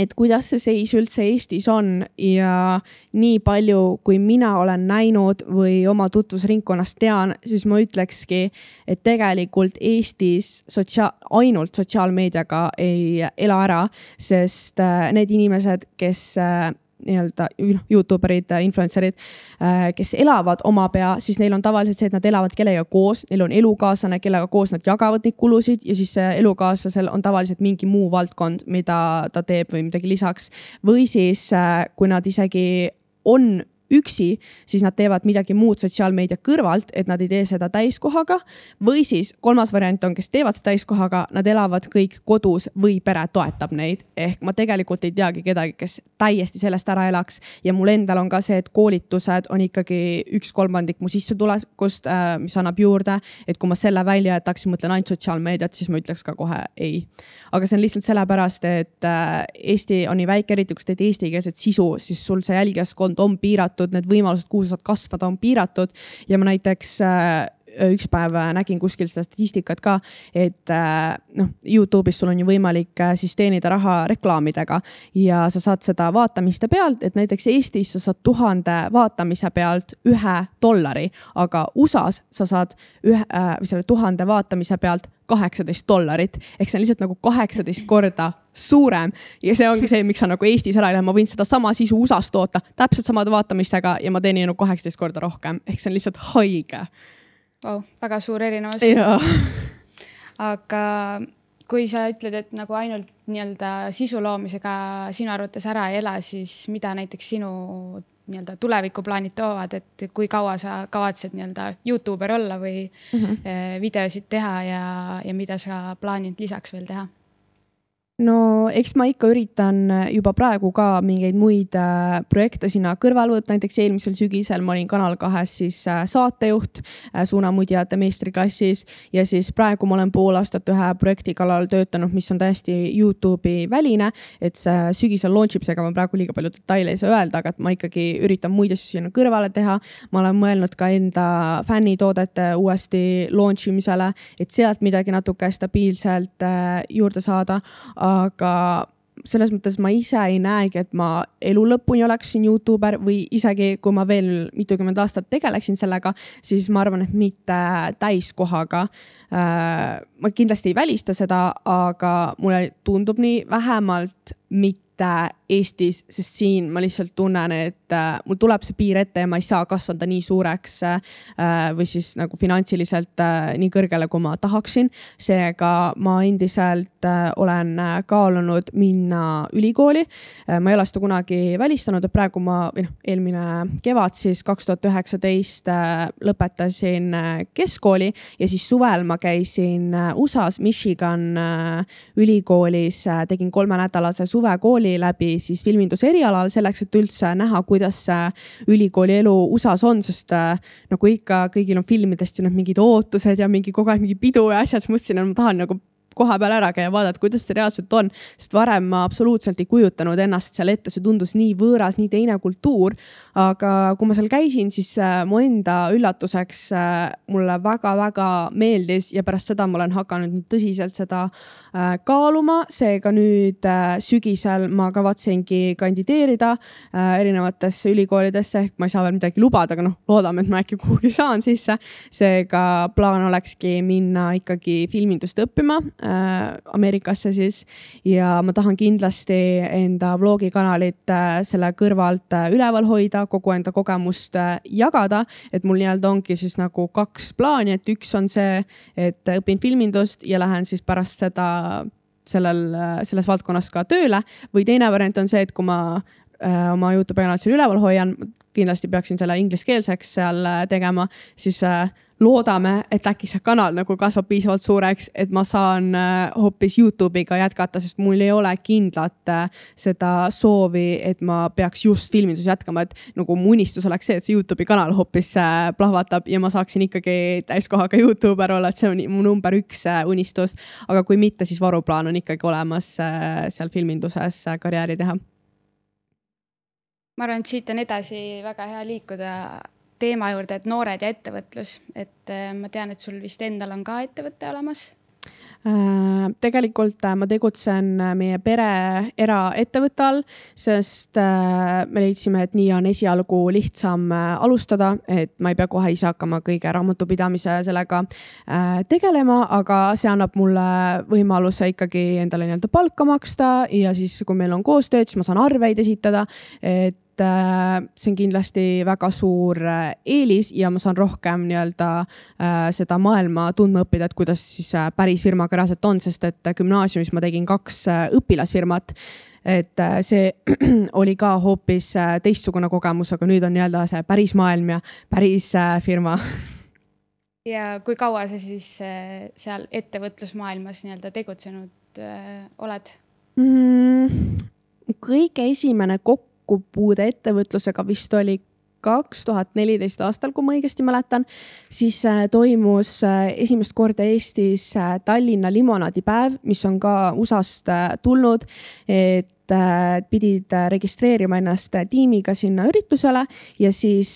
et 0.00 0.14
kuidas 0.16 0.50
see 0.50 0.62
seis 0.62 0.94
üldse 0.96 1.24
Eestis 1.26 1.68
on. 1.70 2.04
Ja 2.18 2.80
nii 3.12 3.38
palju, 3.44 4.00
kui 4.06 4.18
mina 4.22 4.54
olen 4.60 4.86
näinud 4.88 5.44
või 5.50 5.82
oma 5.90 6.08
tutvusringkonnast 6.12 6.98
tean, 7.02 7.34
siis 7.46 7.66
ma 7.68 7.80
ütlekski, 7.82 8.42
et 8.88 9.02
tegelikult 9.06 9.80
Eestis 9.80 10.60
sotsiaal, 10.70 11.16
ainult 11.40 11.76
sotsiaalmeediaga 11.78 12.68
ei 12.80 13.26
ela 13.36 13.62
ära, 13.66 13.80
sest 14.18 14.80
äh, 14.82 15.10
need 15.16 15.32
inimesed, 15.34 15.88
kes 16.00 16.24
äh, 16.40 16.70
nii-öelda 17.06 17.48
noh, 17.58 17.82
Youtube 17.90 18.28
erid, 18.28 18.52
influencer'id, 18.66 19.16
äh, 19.62 19.88
kes 19.96 20.14
elavad 20.18 20.64
oma 20.64 20.88
pea, 20.92 21.14
siis 21.22 21.38
neil 21.40 21.54
on 21.56 21.62
tavaliselt 21.62 21.98
see, 21.98 22.10
et 22.10 22.16
nad 22.16 22.26
elavad 22.26 22.54
kellegagi 22.56 22.90
koos, 22.92 23.24
neil 23.30 23.46
on 23.46 23.52
elukaaslane, 23.52 24.20
kellega 24.20 24.50
koos 24.52 24.74
nad 24.74 24.86
jagavad 24.86 25.24
neid 25.24 25.38
kulusid 25.40 25.84
ja 25.86 25.96
siis 25.96 26.16
elukaaslasel 26.20 27.10
on 27.12 27.22
tavaliselt 27.22 27.60
mingi 27.60 27.86
muu 27.86 28.10
valdkond, 28.12 28.66
mida 28.66 29.00
ta 29.32 29.42
teeb 29.46 29.72
või 29.74 29.86
midagi 29.88 30.08
lisaks. 30.08 30.50
või 30.86 31.06
siis, 31.06 31.52
äh, 31.52 31.86
kui 31.96 32.08
nad 32.08 32.26
isegi 32.26 32.90
on 33.24 33.62
üksi, 33.90 34.38
siis 34.66 34.82
nad 34.82 34.94
teevad 34.96 35.26
midagi 35.28 35.54
muud 35.54 35.80
sotsiaalmeedia 35.82 36.38
kõrvalt, 36.46 36.92
et 36.94 37.08
nad 37.10 37.20
ei 37.20 37.28
tee 37.28 37.44
seda 37.44 37.68
täiskohaga. 37.68 38.38
või 38.84 39.04
siis 39.04 39.34
kolmas 39.40 39.72
variant 39.72 40.04
on, 40.04 40.14
kes 40.14 40.30
teevad 40.30 40.54
seda 40.54 40.70
täiskohaga, 40.70 41.26
nad 41.30 41.46
elavad 41.46 41.88
kõik 41.90 42.20
kodus 42.24 42.68
või 42.80 43.00
pere 43.00 43.26
toetab 43.32 43.72
neid. 43.72 44.04
ehk 44.16 44.42
ma 44.42 44.52
tegelikult 44.52 45.04
ei 45.04 45.12
teagi 45.12 45.42
kedagi, 45.42 45.72
kes 45.72 46.00
täiesti 46.18 46.58
sellest 46.58 46.88
ära 46.88 47.08
elaks 47.08 47.40
ja 47.64 47.72
mul 47.72 47.88
endal 47.88 48.18
on 48.18 48.28
ka 48.28 48.40
see, 48.40 48.58
et 48.58 48.68
koolitused 48.68 49.50
on 49.50 49.60
ikkagi 49.60 50.24
üks 50.38 50.52
kolmandik 50.52 51.00
mu 51.00 51.08
sissetulekust, 51.08 52.06
äh, 52.06 52.38
mis 52.38 52.56
annab 52.56 52.78
juurde. 52.78 53.18
et 53.46 53.58
kui 53.58 53.68
ma 53.68 53.74
selle 53.74 54.04
välja 54.04 54.34
jätaksin, 54.34 54.72
mõtlen 54.72 54.90
ainult 54.90 55.08
sotsiaalmeediat, 55.08 55.74
siis 55.74 55.88
ma 55.88 55.98
ütleks 55.98 56.22
ka 56.24 56.34
kohe 56.34 56.64
ei. 56.76 57.06
aga 57.52 57.66
see 57.66 57.76
on 57.76 57.82
lihtsalt 57.82 58.04
sellepärast, 58.04 58.64
et 58.64 59.04
äh, 59.04 59.44
Eesti 59.54 60.06
on 60.08 60.16
nii 60.16 60.26
väike, 60.26 60.52
eriti 60.52 60.74
kui 60.74 60.82
sa 60.82 60.92
teed 60.92 61.04
eestikeelset 61.08 61.56
sisu, 61.56 61.96
siis 61.98 62.26
sul 62.26 62.42
see 62.46 62.56
jälgijaskond 62.56 63.18
on 63.18 63.38
piiratud 63.38 63.79
piiratud, 63.80 63.94
need 63.94 64.08
võimalused, 64.10 64.48
kuhu 64.50 64.64
sa 64.64 64.76
saad 64.76 64.84
kasvada, 64.84 65.28
on 65.28 65.38
piiratud. 65.40 65.92
Ja 66.28 66.38
ma 66.38 66.50
näiteks 66.50 67.00
äh, 67.00 67.48
üks 67.90 68.08
päev 68.10 68.36
nägin 68.54 68.78
kuskil 68.80 69.08
seda 69.10 69.24
statistikat 69.26 69.80
ka, 69.84 69.98
et 70.34 70.70
äh, 70.74 71.14
noh, 71.38 71.52
Youtube'is 71.64 72.20
sul 72.20 72.32
on 72.32 72.40
ju 72.40 72.48
võimalik 72.48 73.00
äh, 73.00 73.14
siis 73.18 73.36
teenida 73.38 73.72
raha 73.72 74.02
reklaamidega 74.10 74.80
ja 75.14 75.44
sa 75.50 75.62
saad 75.62 75.84
seda 75.86 76.10
vaatamiste 76.14 76.68
pealt, 76.68 77.04
et 77.06 77.18
näiteks 77.18 77.46
Eestis 77.52 77.94
sa 77.94 78.02
saad 78.02 78.20
tuhande 78.26 78.76
vaatamise 78.92 79.50
pealt 79.54 79.96
ühe 80.08 80.36
dollari, 80.62 81.08
aga 81.34 81.66
USA-s 81.74 82.24
sa 82.30 82.46
saad 82.46 82.76
ühe 83.06 83.22
äh,, 83.22 83.56
selle 83.62 83.86
tuhande 83.86 84.26
vaatamise 84.26 84.78
pealt 84.80 85.08
kaheksateist 85.30 85.86
dollarit. 85.88 86.38
Ehk 86.58 86.70
see 86.70 86.78
on 86.78 86.82
lihtsalt 86.82 87.02
nagu 87.04 87.14
kaheksateist 87.22 87.86
korda 87.86 88.32
suurem 88.56 89.12
ja 89.42 89.54
see 89.54 89.68
ongi 89.70 89.88
see, 89.90 90.02
miks 90.06 90.22
sa 90.22 90.28
nagu 90.30 90.48
Eestis 90.48 90.78
ära 90.80 90.90
ei 90.90 90.96
lähe, 90.96 91.06
ma 91.06 91.14
võin 91.14 91.28
sedasama 91.30 91.70
sisu 91.76 92.00
USA-s 92.02 92.32
toota 92.34 92.62
täpselt 92.76 93.06
samade 93.06 93.30
vaatamistega 93.30 93.98
ja 94.02 94.10
ma 94.10 94.22
teenin 94.24 94.50
nagu 94.50 94.58
kaheksateist 94.58 94.98
korda 94.98 95.22
rohkem, 95.22 95.62
ehk 95.66 95.78
see 95.78 95.92
on 95.92 95.98
lihtsalt 95.98 96.22
haige 96.32 96.84
wow,. 97.64 97.82
väga 98.02 98.20
suur 98.20 98.42
erinevus. 98.42 98.82
aga 100.38 100.84
kui 101.70 101.86
sa 101.88 102.08
ütled, 102.10 102.34
et 102.34 102.54
nagu 102.56 102.74
ainult 102.74 103.10
nii-öelda 103.30 103.90
sisu 103.94 104.22
loomisega 104.22 104.72
sinu 105.14 105.30
arvates 105.30 105.66
ära 105.70 105.90
ei 105.90 106.00
ela, 106.00 106.16
siis 106.24 106.64
mida 106.72 106.94
näiteks 106.98 107.28
sinu 107.36 107.50
nii-öelda 108.30 108.56
tulevikuplaanid 108.62 109.34
toovad, 109.38 109.74
et 109.78 110.10
kui 110.14 110.28
kaua 110.30 110.56
sa 110.58 110.80
kavatsed 110.90 111.34
nii-öelda 111.34 111.72
Youtuber 111.86 112.32
olla 112.32 112.58
või 112.58 112.84
mm 112.86 113.24
-hmm. 113.24 113.80
videosid 113.80 114.26
teha 114.28 114.62
ja, 114.62 114.82
ja 115.24 115.34
mida 115.34 115.58
sa 115.58 115.96
plaanid 116.00 116.38
lisaks 116.38 116.72
veel 116.72 116.86
teha? 116.86 117.06
No 118.20 118.68
eks 118.74 118.92
ma 118.98 119.06
ikka 119.08 119.30
üritan 119.32 119.78
juba 120.12 120.32
praegu 120.36 120.70
ka 120.76 121.00
mingeid 121.04 121.36
muid 121.38 121.76
äh, 121.78 122.20
projekte 122.28 122.68
sinna 122.72 122.92
kõrvale 123.00 123.38
võtta, 123.38 123.54
näiteks 123.54 123.78
eelmisel 123.80 124.16
sügisel 124.18 124.64
ma 124.64 124.74
olin 124.74 124.88
Kanal 124.90 125.16
kahes 125.20 125.54
siis 125.62 125.78
äh, 125.88 126.02
saatejuht 126.10 126.82
äh, 126.82 127.24
suunamudjate 127.28 127.96
meistriklassis. 128.00 128.84
Ja 129.16 129.24
siis 129.28 129.50
praegu 129.56 129.88
ma 129.88 129.96
olen 129.96 130.12
pool 130.12 130.36
aastat 130.38 130.68
ühe 130.72 130.90
projekti 131.00 131.34
kallal 131.38 131.68
töötanud, 131.70 132.12
mis 132.14 132.28
on 132.32 132.40
täiesti 132.40 132.76
Youtube'i 132.92 133.68
väline, 133.70 134.10
et 134.40 134.60
see 134.60 134.92
sügisel 134.96 135.32
launch 135.34 135.56
ib, 135.56 135.64
seega 135.66 135.84
ma 135.84 135.94
praegu 135.96 136.20
liiga 136.20 136.36
palju 136.36 136.52
detaile 136.58 136.94
ei 136.94 137.00
saa 137.00 137.14
öelda, 137.14 137.40
aga 137.40 137.54
et 137.54 137.62
ma 137.62 137.72
ikkagi 137.74 138.06
üritan 138.26 138.52
muid 138.52 138.74
asju 138.76 138.98
sinna 138.98 139.14
kõrvale 139.14 139.52
teha. 139.54 139.78
ma 140.12 140.20
olen 140.20 140.36
mõelnud 140.36 140.76
ka 140.76 140.90
enda 140.92 141.26
fännitoodete 141.66 142.52
uuesti 142.58 143.02
launch 143.32 143.68
imisele, 143.70 144.12
et 144.40 144.50
sealt 144.52 144.84
midagi 144.84 145.12
natuke 145.14 145.48
stabiilselt 145.52 146.44
juurde 146.90 147.20
saada 147.24 147.60
aga 148.10 148.54
selles 149.26 149.52
mõttes 149.52 149.76
ma 149.82 149.90
ise 149.92 150.18
ei 150.30 150.38
näegi, 150.42 150.80
et 150.80 150.94
ma 150.96 151.22
elu 151.44 151.64
lõpuni 151.74 152.04
oleksin 152.06 152.44
Youtuber 152.46 152.96
või 153.02 153.22
isegi 153.36 153.74
kui 153.82 153.94
ma 153.96 154.06
veel 154.08 154.48
mitukümmend 154.56 154.98
aastat 155.02 155.28
tegeleksin 155.32 155.76
sellega, 155.80 156.14
siis 156.42 156.70
ma 156.72 156.84
arvan, 156.84 157.04
et 157.04 157.14
mitte 157.16 157.58
täiskohaga. 158.00 158.86
Äh, 159.30 160.00
ma 160.00 160.32
kindlasti 160.34 160.72
ei 160.72 160.78
välista 160.78 161.14
seda, 161.16 161.50
aga 161.64 162.14
mulle 162.40 162.70
tundub 162.84 163.20
nii, 163.22 163.44
vähemalt 163.50 164.34
mitte 164.50 164.89
Eestis, 165.50 166.04
sest 166.06 166.36
siin 166.38 166.68
ma 166.70 166.78
lihtsalt 166.82 167.10
tunnen, 167.18 167.50
et 167.50 167.94
äh, 167.94 168.20
mul 168.28 168.38
tuleb 168.38 168.62
see 168.62 168.76
piir 168.78 169.00
ette 169.00 169.24
ja 169.24 169.26
ma 169.26 169.40
ei 169.40 169.42
saa 169.42 169.64
kasvada 169.66 170.06
nii 170.06 170.20
suureks 170.22 170.76
äh, 170.86 171.00
või 171.74 171.88
siis 171.90 172.12
nagu 172.18 172.38
finantsiliselt 172.38 173.18
äh, 173.24 173.56
nii 173.58 173.72
kõrgele, 173.74 174.06
kui 174.10 174.22
ma 174.22 174.36
tahaksin. 174.38 174.90
seega 175.18 175.92
ma 175.98 176.20
endiselt 176.26 177.06
olen 177.40 177.72
kaalunud 178.06 178.70
minna 178.76 179.22
ülikooli 179.56 180.02
ma 180.60 180.70
ei 180.70 180.76
ole 180.76 180.84
seda 180.86 181.00
kunagi 181.00 181.38
välistanud, 181.58 182.04
et 182.04 182.12
praegu 182.12 182.42
ma 182.44 182.58
või 182.74 182.84
noh, 182.84 182.92
eelmine 183.08 183.44
kevad 183.82 184.14
siis 184.18 184.42
kaks 184.46 184.68
tuhat 184.68 184.84
üheksateist 184.90 185.70
lõpetasin 186.26 187.14
keskkooli 187.56 188.10
ja 188.38 188.48
siis 188.50 188.66
suvel 188.68 189.06
ma 189.08 189.16
käisin 189.22 189.90
USA-s 190.14 190.60
Michigan 190.60 191.24
ülikoolis 192.20 193.02
tegin 193.28 193.50
kolmenädalase 193.50 194.28
suvekooli 194.28 194.89
läbi 194.98 195.34
siis 195.42 195.62
filminduse 195.66 196.08
erialal 196.10 196.50
selleks, 196.50 196.82
et 196.86 196.98
üldse 196.98 197.34
näha, 197.38 197.62
kuidas 197.68 198.02
ülikooli 198.66 199.20
elu 199.20 199.34
USA-s 199.54 199.84
on, 199.86 200.02
sest 200.02 200.34
nagu 200.34 201.12
ikka 201.12 201.46
kõigil 201.54 201.78
on 201.78 201.86
filmidest 201.86 202.38
ju 202.38 202.46
need 202.46 202.56
mingid 202.56 202.80
ootused 202.82 203.38
ja 203.38 203.48
mingi 203.48 203.72
kogu 203.72 203.92
aeg 203.92 204.02
mingi 204.02 204.18
pidu 204.18 204.48
ja 204.50 204.64
asjad, 204.64 204.84
siis 204.84 204.94
mõtlesin, 204.94 205.22
et 205.22 205.30
ma 205.30 205.38
tahan 205.42 205.64
nagu 205.64 205.80
koha 206.16 206.38
peal 206.42 206.54
ära 206.56 206.70
käia, 206.74 206.90
vaadata, 206.92 207.20
kuidas 207.22 207.44
see 207.46 207.56
reaalselt 207.56 207.92
on. 207.94 208.10
sest 208.38 208.54
varem 208.54 208.88
ma 208.90 209.04
absoluutselt 209.06 209.60
ei 209.62 209.68
kujutanud 209.70 210.18
ennast 210.18 210.58
seal 210.58 210.72
ette, 210.72 210.90
see 210.90 211.02
tundus 211.04 211.36
nii 211.38 211.54
võõras, 211.58 211.98
nii 212.00 212.10
teine 212.10 212.38
kultuur. 212.42 212.96
aga 213.38 213.94
kui 213.98 214.10
ma 214.10 214.16
seal 214.18 214.28
käisin, 214.30 214.72
siis 214.74 214.90
äh, 214.98 215.22
mu 215.28 215.38
enda 215.42 215.76
üllatuseks 215.94 216.62
äh, 216.74 217.12
mulle 217.30 217.56
väga-väga 217.62 218.28
meeldis 218.58 219.12
ja 219.14 219.22
pärast 219.26 219.52
seda 219.52 219.66
ma 219.70 219.78
olen 219.78 219.94
hakanud 219.94 220.36
tõsiselt 220.50 220.98
seda 220.98 221.26
äh, 221.28 221.94
kaaluma. 222.04 222.64
seega 222.70 223.12
nüüd 223.14 223.66
sügisel 224.04 224.66
ma 224.74 224.90
kavatsengi 224.94 225.74
kandideerida 225.78 226.52
erinevatesse 226.92 227.90
ülikoolidesse, 227.92 228.64
ehk 228.64 228.74
ma 228.78 228.88
ei 228.88 228.92
saa 228.92 229.02
veel 229.04 229.16
midagi 229.16 229.42
lubada, 229.42 229.74
aga 229.76 229.84
noh, 229.84 229.96
loodame, 230.08 230.44
et 230.44 230.50
ma 230.50 230.60
äkki 230.62 230.78
kuhugi 230.80 231.10
saan 231.14 231.42
sisse. 231.44 231.76
seega 232.10 232.62
plaan 232.94 233.26
olekski 233.28 233.78
minna 233.86 234.30
ikkagi 234.38 234.84
filmindust 234.90 235.38
õppima 235.44 235.78
Äh, 236.02 236.56
Ameerikasse 236.72 237.32
siis. 237.32 237.66
Ja 238.04 238.38
ma 238.42 238.54
tahan 238.56 238.76
kindlasti 238.76 239.36
enda 239.60 240.14
vlogikanalit 240.20 241.12
äh, 241.12 241.42
selle 241.44 241.74
kõrvalt 241.76 242.32
äh, 242.32 242.46
üleval 242.54 242.88
hoida, 242.88 243.26
kogu 243.28 243.52
enda 243.52 243.72
kogemust 243.76 244.38
jagada, 244.64 245.26
et 245.52 245.66
mul 245.68 245.76
nii-öelda 245.82 246.08
ongi 246.08 246.38
siis 246.40 246.56
nagu 246.56 246.86
kaks 246.88 247.34
plaani, 247.36 247.76
et 247.76 247.92
üks 247.92 248.14
on 248.16 248.30
see, 248.32 248.62
et 248.96 249.34
õpin 249.34 249.60
filmindust 249.60 250.24
ja 250.24 250.40
lähen 250.40 250.64
siis 250.64 250.80
pärast 250.80 251.20
seda 251.20 251.50
sellel, 252.30 252.64
selles 253.04 253.28
valdkonnas 253.28 253.68
ka 253.74 253.84
tööle. 253.88 254.22
Või 254.56 254.64
teine 254.64 254.88
variant 254.92 255.20
on 255.20 255.28
see, 255.28 255.44
et 255.44 255.52
kui 255.52 255.68
ma 255.68 255.80
äh, 255.98 256.19
oma 256.40 256.94
Youtube'i 256.96 257.26
kanalit 257.26 257.42
seal 257.44 257.56
üleval 257.56 257.80
hoian, 257.82 258.14
kindlasti 258.56 258.88
peaksin 258.90 259.18
selle 259.20 259.36
ingliskeelseks 259.38 260.14
seal 260.18 260.46
tegema, 260.70 261.06
siis 261.38 261.60
äh, 261.66 261.90
loodame, 262.20 262.82
et 262.92 263.06
äkki 263.08 263.28
see 263.28 263.40
kanal 263.44 263.74
nagu 263.74 263.94
kasvab 263.98 264.28
piisavalt 264.28 264.62
suureks, 264.62 265.08
et 265.16 265.30
ma 265.32 265.42
saan 265.48 265.88
äh, 265.96 266.32
hoopis 266.36 266.76
Youtube'iga 266.78 267.38
jätkata, 267.40 267.80
sest 267.80 268.00
mul 268.02 268.20
ei 268.20 268.30
ole 268.34 268.52
kindlat 268.62 269.32
äh, 269.32 269.62
seda 269.78 270.28
soovi, 270.34 271.00
et 271.06 271.24
ma 271.24 271.42
peaks 271.56 271.86
just 271.86 272.12
filmindus 272.12 272.44
jätkama, 272.48 272.84
et 272.84 273.16
nagu 273.16 273.36
mu 273.38 273.54
unistus 273.54 273.88
oleks 273.88 274.10
see, 274.10 274.20
et 274.20 274.26
see 274.26 274.36
Youtube'i 274.36 274.68
kanal 274.68 274.92
hoopis 274.96 275.32
äh, 275.40 275.70
plahvatab 275.76 276.28
ja 276.28 276.42
ma 276.42 276.52
saaksin 276.52 276.84
ikkagi 276.90 277.46
täiskohaga 277.48 278.00
Youtuber 278.04 278.58
olla, 278.58 278.72
et 278.72 278.80
see 278.80 278.90
on 278.90 279.00
mu 279.08 279.24
number 279.24 279.56
üks 279.56 279.86
unistus. 280.06 280.56
aga 280.88 281.02
kui 281.08 281.16
mitte, 281.16 281.48
siis 281.48 281.60
varuplaan 281.60 282.12
on 282.12 282.20
ikkagi 282.20 282.46
olemas 282.46 282.92
seal 282.96 283.72
filminduses 283.72 284.44
karjääri 284.60 284.96
teha. 285.00 285.16
Ma 287.20 287.26
arvan, 287.28 287.42
et 287.44 287.50
siit 287.52 287.68
on 287.68 287.82
edasi 287.82 288.40
väga 288.40 288.64
hea 288.70 288.86
liikuda 288.88 289.34
teema 290.00 290.30
juurde, 290.32 290.56
et 290.56 290.70
noored 290.70 291.02
ja 291.04 291.10
ettevõtlus, 291.12 291.76
et 291.92 292.32
äh, 292.32 292.54
ma 292.56 292.72
tean, 292.72 292.94
et 292.94 293.04
sul 293.04 293.20
vist 293.20 293.42
endal 293.44 293.76
on 293.76 293.84
ka 293.84 294.00
ettevõte 294.06 294.48
olemas. 294.48 294.86
Äh, 295.68 296.30
tegelikult 296.40 297.04
äh, 297.04 297.16
ma 297.20 297.26
tegutsen 297.28 297.90
meie 298.16 298.38
pere 298.40 298.70
eraettevõtte 299.20 300.06
all, 300.06 300.22
sest 300.56 301.20
me 301.20 302.04
leidsime, 302.06 302.46
et 302.48 302.56
nii 302.56 302.70
on 302.78 302.88
esialgu 302.88 303.42
lihtsam 303.52 304.08
alustada, 304.16 304.94
et 305.04 305.34
ma 305.44 305.52
ei 305.52 305.58
pea 305.60 305.68
kohe 305.68 305.92
ise 305.92 306.08
hakkama 306.08 306.40
kõige 306.46 306.72
raamatupidamise 306.72 307.58
sellega 307.68 308.00
tegelema, 308.88 309.42
aga 309.58 309.82
see 310.00 310.08
annab 310.08 310.40
mulle 310.40 310.64
võimaluse 311.12 311.68
ikkagi 311.74 312.06
endale 312.24 312.48
nii-öelda 312.48 312.72
palka 312.72 313.04
maksta 313.04 313.52
ja 313.68 313.92
siis, 313.92 314.16
kui 314.24 314.40
meil 314.40 314.56
on 314.56 314.64
koostööd, 314.64 315.12
siis 315.12 315.20
ma 315.20 315.28
saan 315.28 315.44
arveid 315.44 315.84
esitada, 315.84 316.24
et 316.64 316.96
et 317.20 317.24
äh, 317.24 317.88
see 317.96 318.12
on 318.12 318.16
kindlasti 318.16 318.64
väga 318.86 319.10
suur 319.12 319.58
äh, 319.60 319.94
eelis 320.06 320.50
ja 320.56 320.70
ma 320.72 320.80
saan 320.80 320.96
rohkem 320.96 321.46
nii-öelda 321.48 321.88
äh, 322.00 322.68
seda 322.74 322.98
maailma 322.98 323.50
tundma 323.56 323.84
õppida, 323.84 324.08
et 324.08 324.16
kuidas 324.16 324.42
siis 324.56 324.72
päris 324.96 325.22
firmaga 325.24 325.58
reaalselt 325.58 325.84
on, 325.84 326.00
sest 326.00 326.24
et 326.28 326.52
gümnaasiumis 326.56 327.12
ma 327.12 327.22
tegin 327.24 327.46
kaks 327.48 327.82
õpilasfirmat 328.16 328.94
et 329.40 329.82
see 330.04 330.30
oli 331.00 331.14
ka 331.16 331.34
hoopis 331.40 331.94
teistsugune 332.24 332.68
kogemus, 332.72 333.14
aga 333.16 333.28
nüüd 333.28 333.44
on 333.44 333.54
nii-öelda 333.56 333.86
see 333.88 334.02
päris 334.08 334.34
maailm 334.36 334.74
ja 334.74 334.80
päris 335.12 335.52
firma. 335.84 336.18
ja 337.54 337.78
kui 337.84 337.96
kaua 338.00 338.26
sa 338.28 338.40
siis 338.40 338.68
seal 338.80 339.68
ettevõtlusmaailmas 339.72 340.84
nii-öelda 340.84 341.12
tegutsenud 341.16 342.02
oled 342.60 342.96
mm,? 343.40 344.36
kõige 345.00 345.46
esimene 345.48 345.96
kokku 346.02 346.29
kokkupuude 346.50 347.06
ettevõtlusega 347.12 347.86
vist 347.86 348.14
oli 348.18 348.40
kaks 348.84 349.24
tuhat 349.28 349.50
neliteist 349.58 350.00
aastal, 350.04 350.32
kui 350.32 350.44
ma 350.44 350.54
õigesti 350.56 350.84
mäletan, 350.86 351.26
siis 351.72 352.00
äh, 352.08 352.24
toimus 352.32 353.00
äh, 353.06 353.32
esimest 353.44 353.74
korda 353.76 354.06
Eestis 354.06 354.70
äh, 354.76 354.96
Tallinna 355.04 355.52
limonaadipäev, 355.52 356.40
mis 356.48 356.64
on 356.68 356.80
ka 356.82 357.12
USA-st 357.16 357.74
tulnud, 358.02 358.48
et 358.88 359.36
pidid 360.06 360.54
registreerima 360.70 361.40
ennast 361.40 361.74
tiimiga 361.90 362.36
sinna 362.38 362.68
üritusele 362.70 363.24
ja 363.58 363.72
siis, 363.74 364.12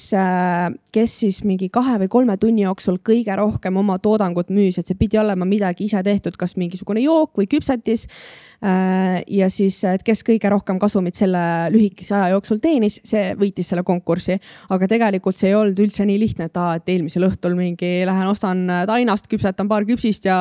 kes 0.94 1.16
siis 1.25 1.40
mingi 1.42 1.66
kahe 1.75 1.97
või 2.05 2.12
kolme 2.12 2.37
tunni 2.38 2.62
jooksul 2.62 3.01
kõige 3.03 3.35
rohkem 3.40 3.81
oma 3.83 3.97
toodangut 3.99 4.53
müüs, 4.55 4.79
et 4.79 4.87
see 4.87 5.01
pidi 5.01 5.18
olema 5.18 5.42
midagi 5.42 5.88
ise 5.88 6.05
tehtud, 6.07 6.38
kas 6.38 6.55
mingisugune 6.55 7.03
jook 7.03 7.35
või 7.42 7.51
küpsetis 7.51 8.07
ja 8.64 9.48
siis, 9.53 9.77
et 9.85 10.03
kes 10.05 10.22
kõige 10.24 10.48
rohkem 10.48 10.79
kasumit 10.81 11.18
selle 11.18 11.40
lühikese 11.72 12.14
aja 12.16 12.31
jooksul 12.33 12.61
teenis, 12.62 12.96
see 13.05 13.35
võitis 13.37 13.68
selle 13.68 13.83
konkursi. 13.85 14.38
aga 14.72 14.88
tegelikult 14.88 15.37
see 15.37 15.50
ei 15.50 15.57
olnud 15.59 15.79
üldse 15.85 16.07
nii 16.09 16.18
lihtne, 16.20 16.48
et 16.48 16.57
aa, 16.57 16.79
et 16.79 16.88
eelmisel 16.88 17.27
õhtul 17.29 17.57
mingi 17.59 17.90
lähen 18.09 18.31
ostan 18.31 18.64
tainast, 18.88 19.29
küpsetan 19.29 19.68
paar 19.68 19.85
küpsist 19.85 20.24
ja 20.24 20.38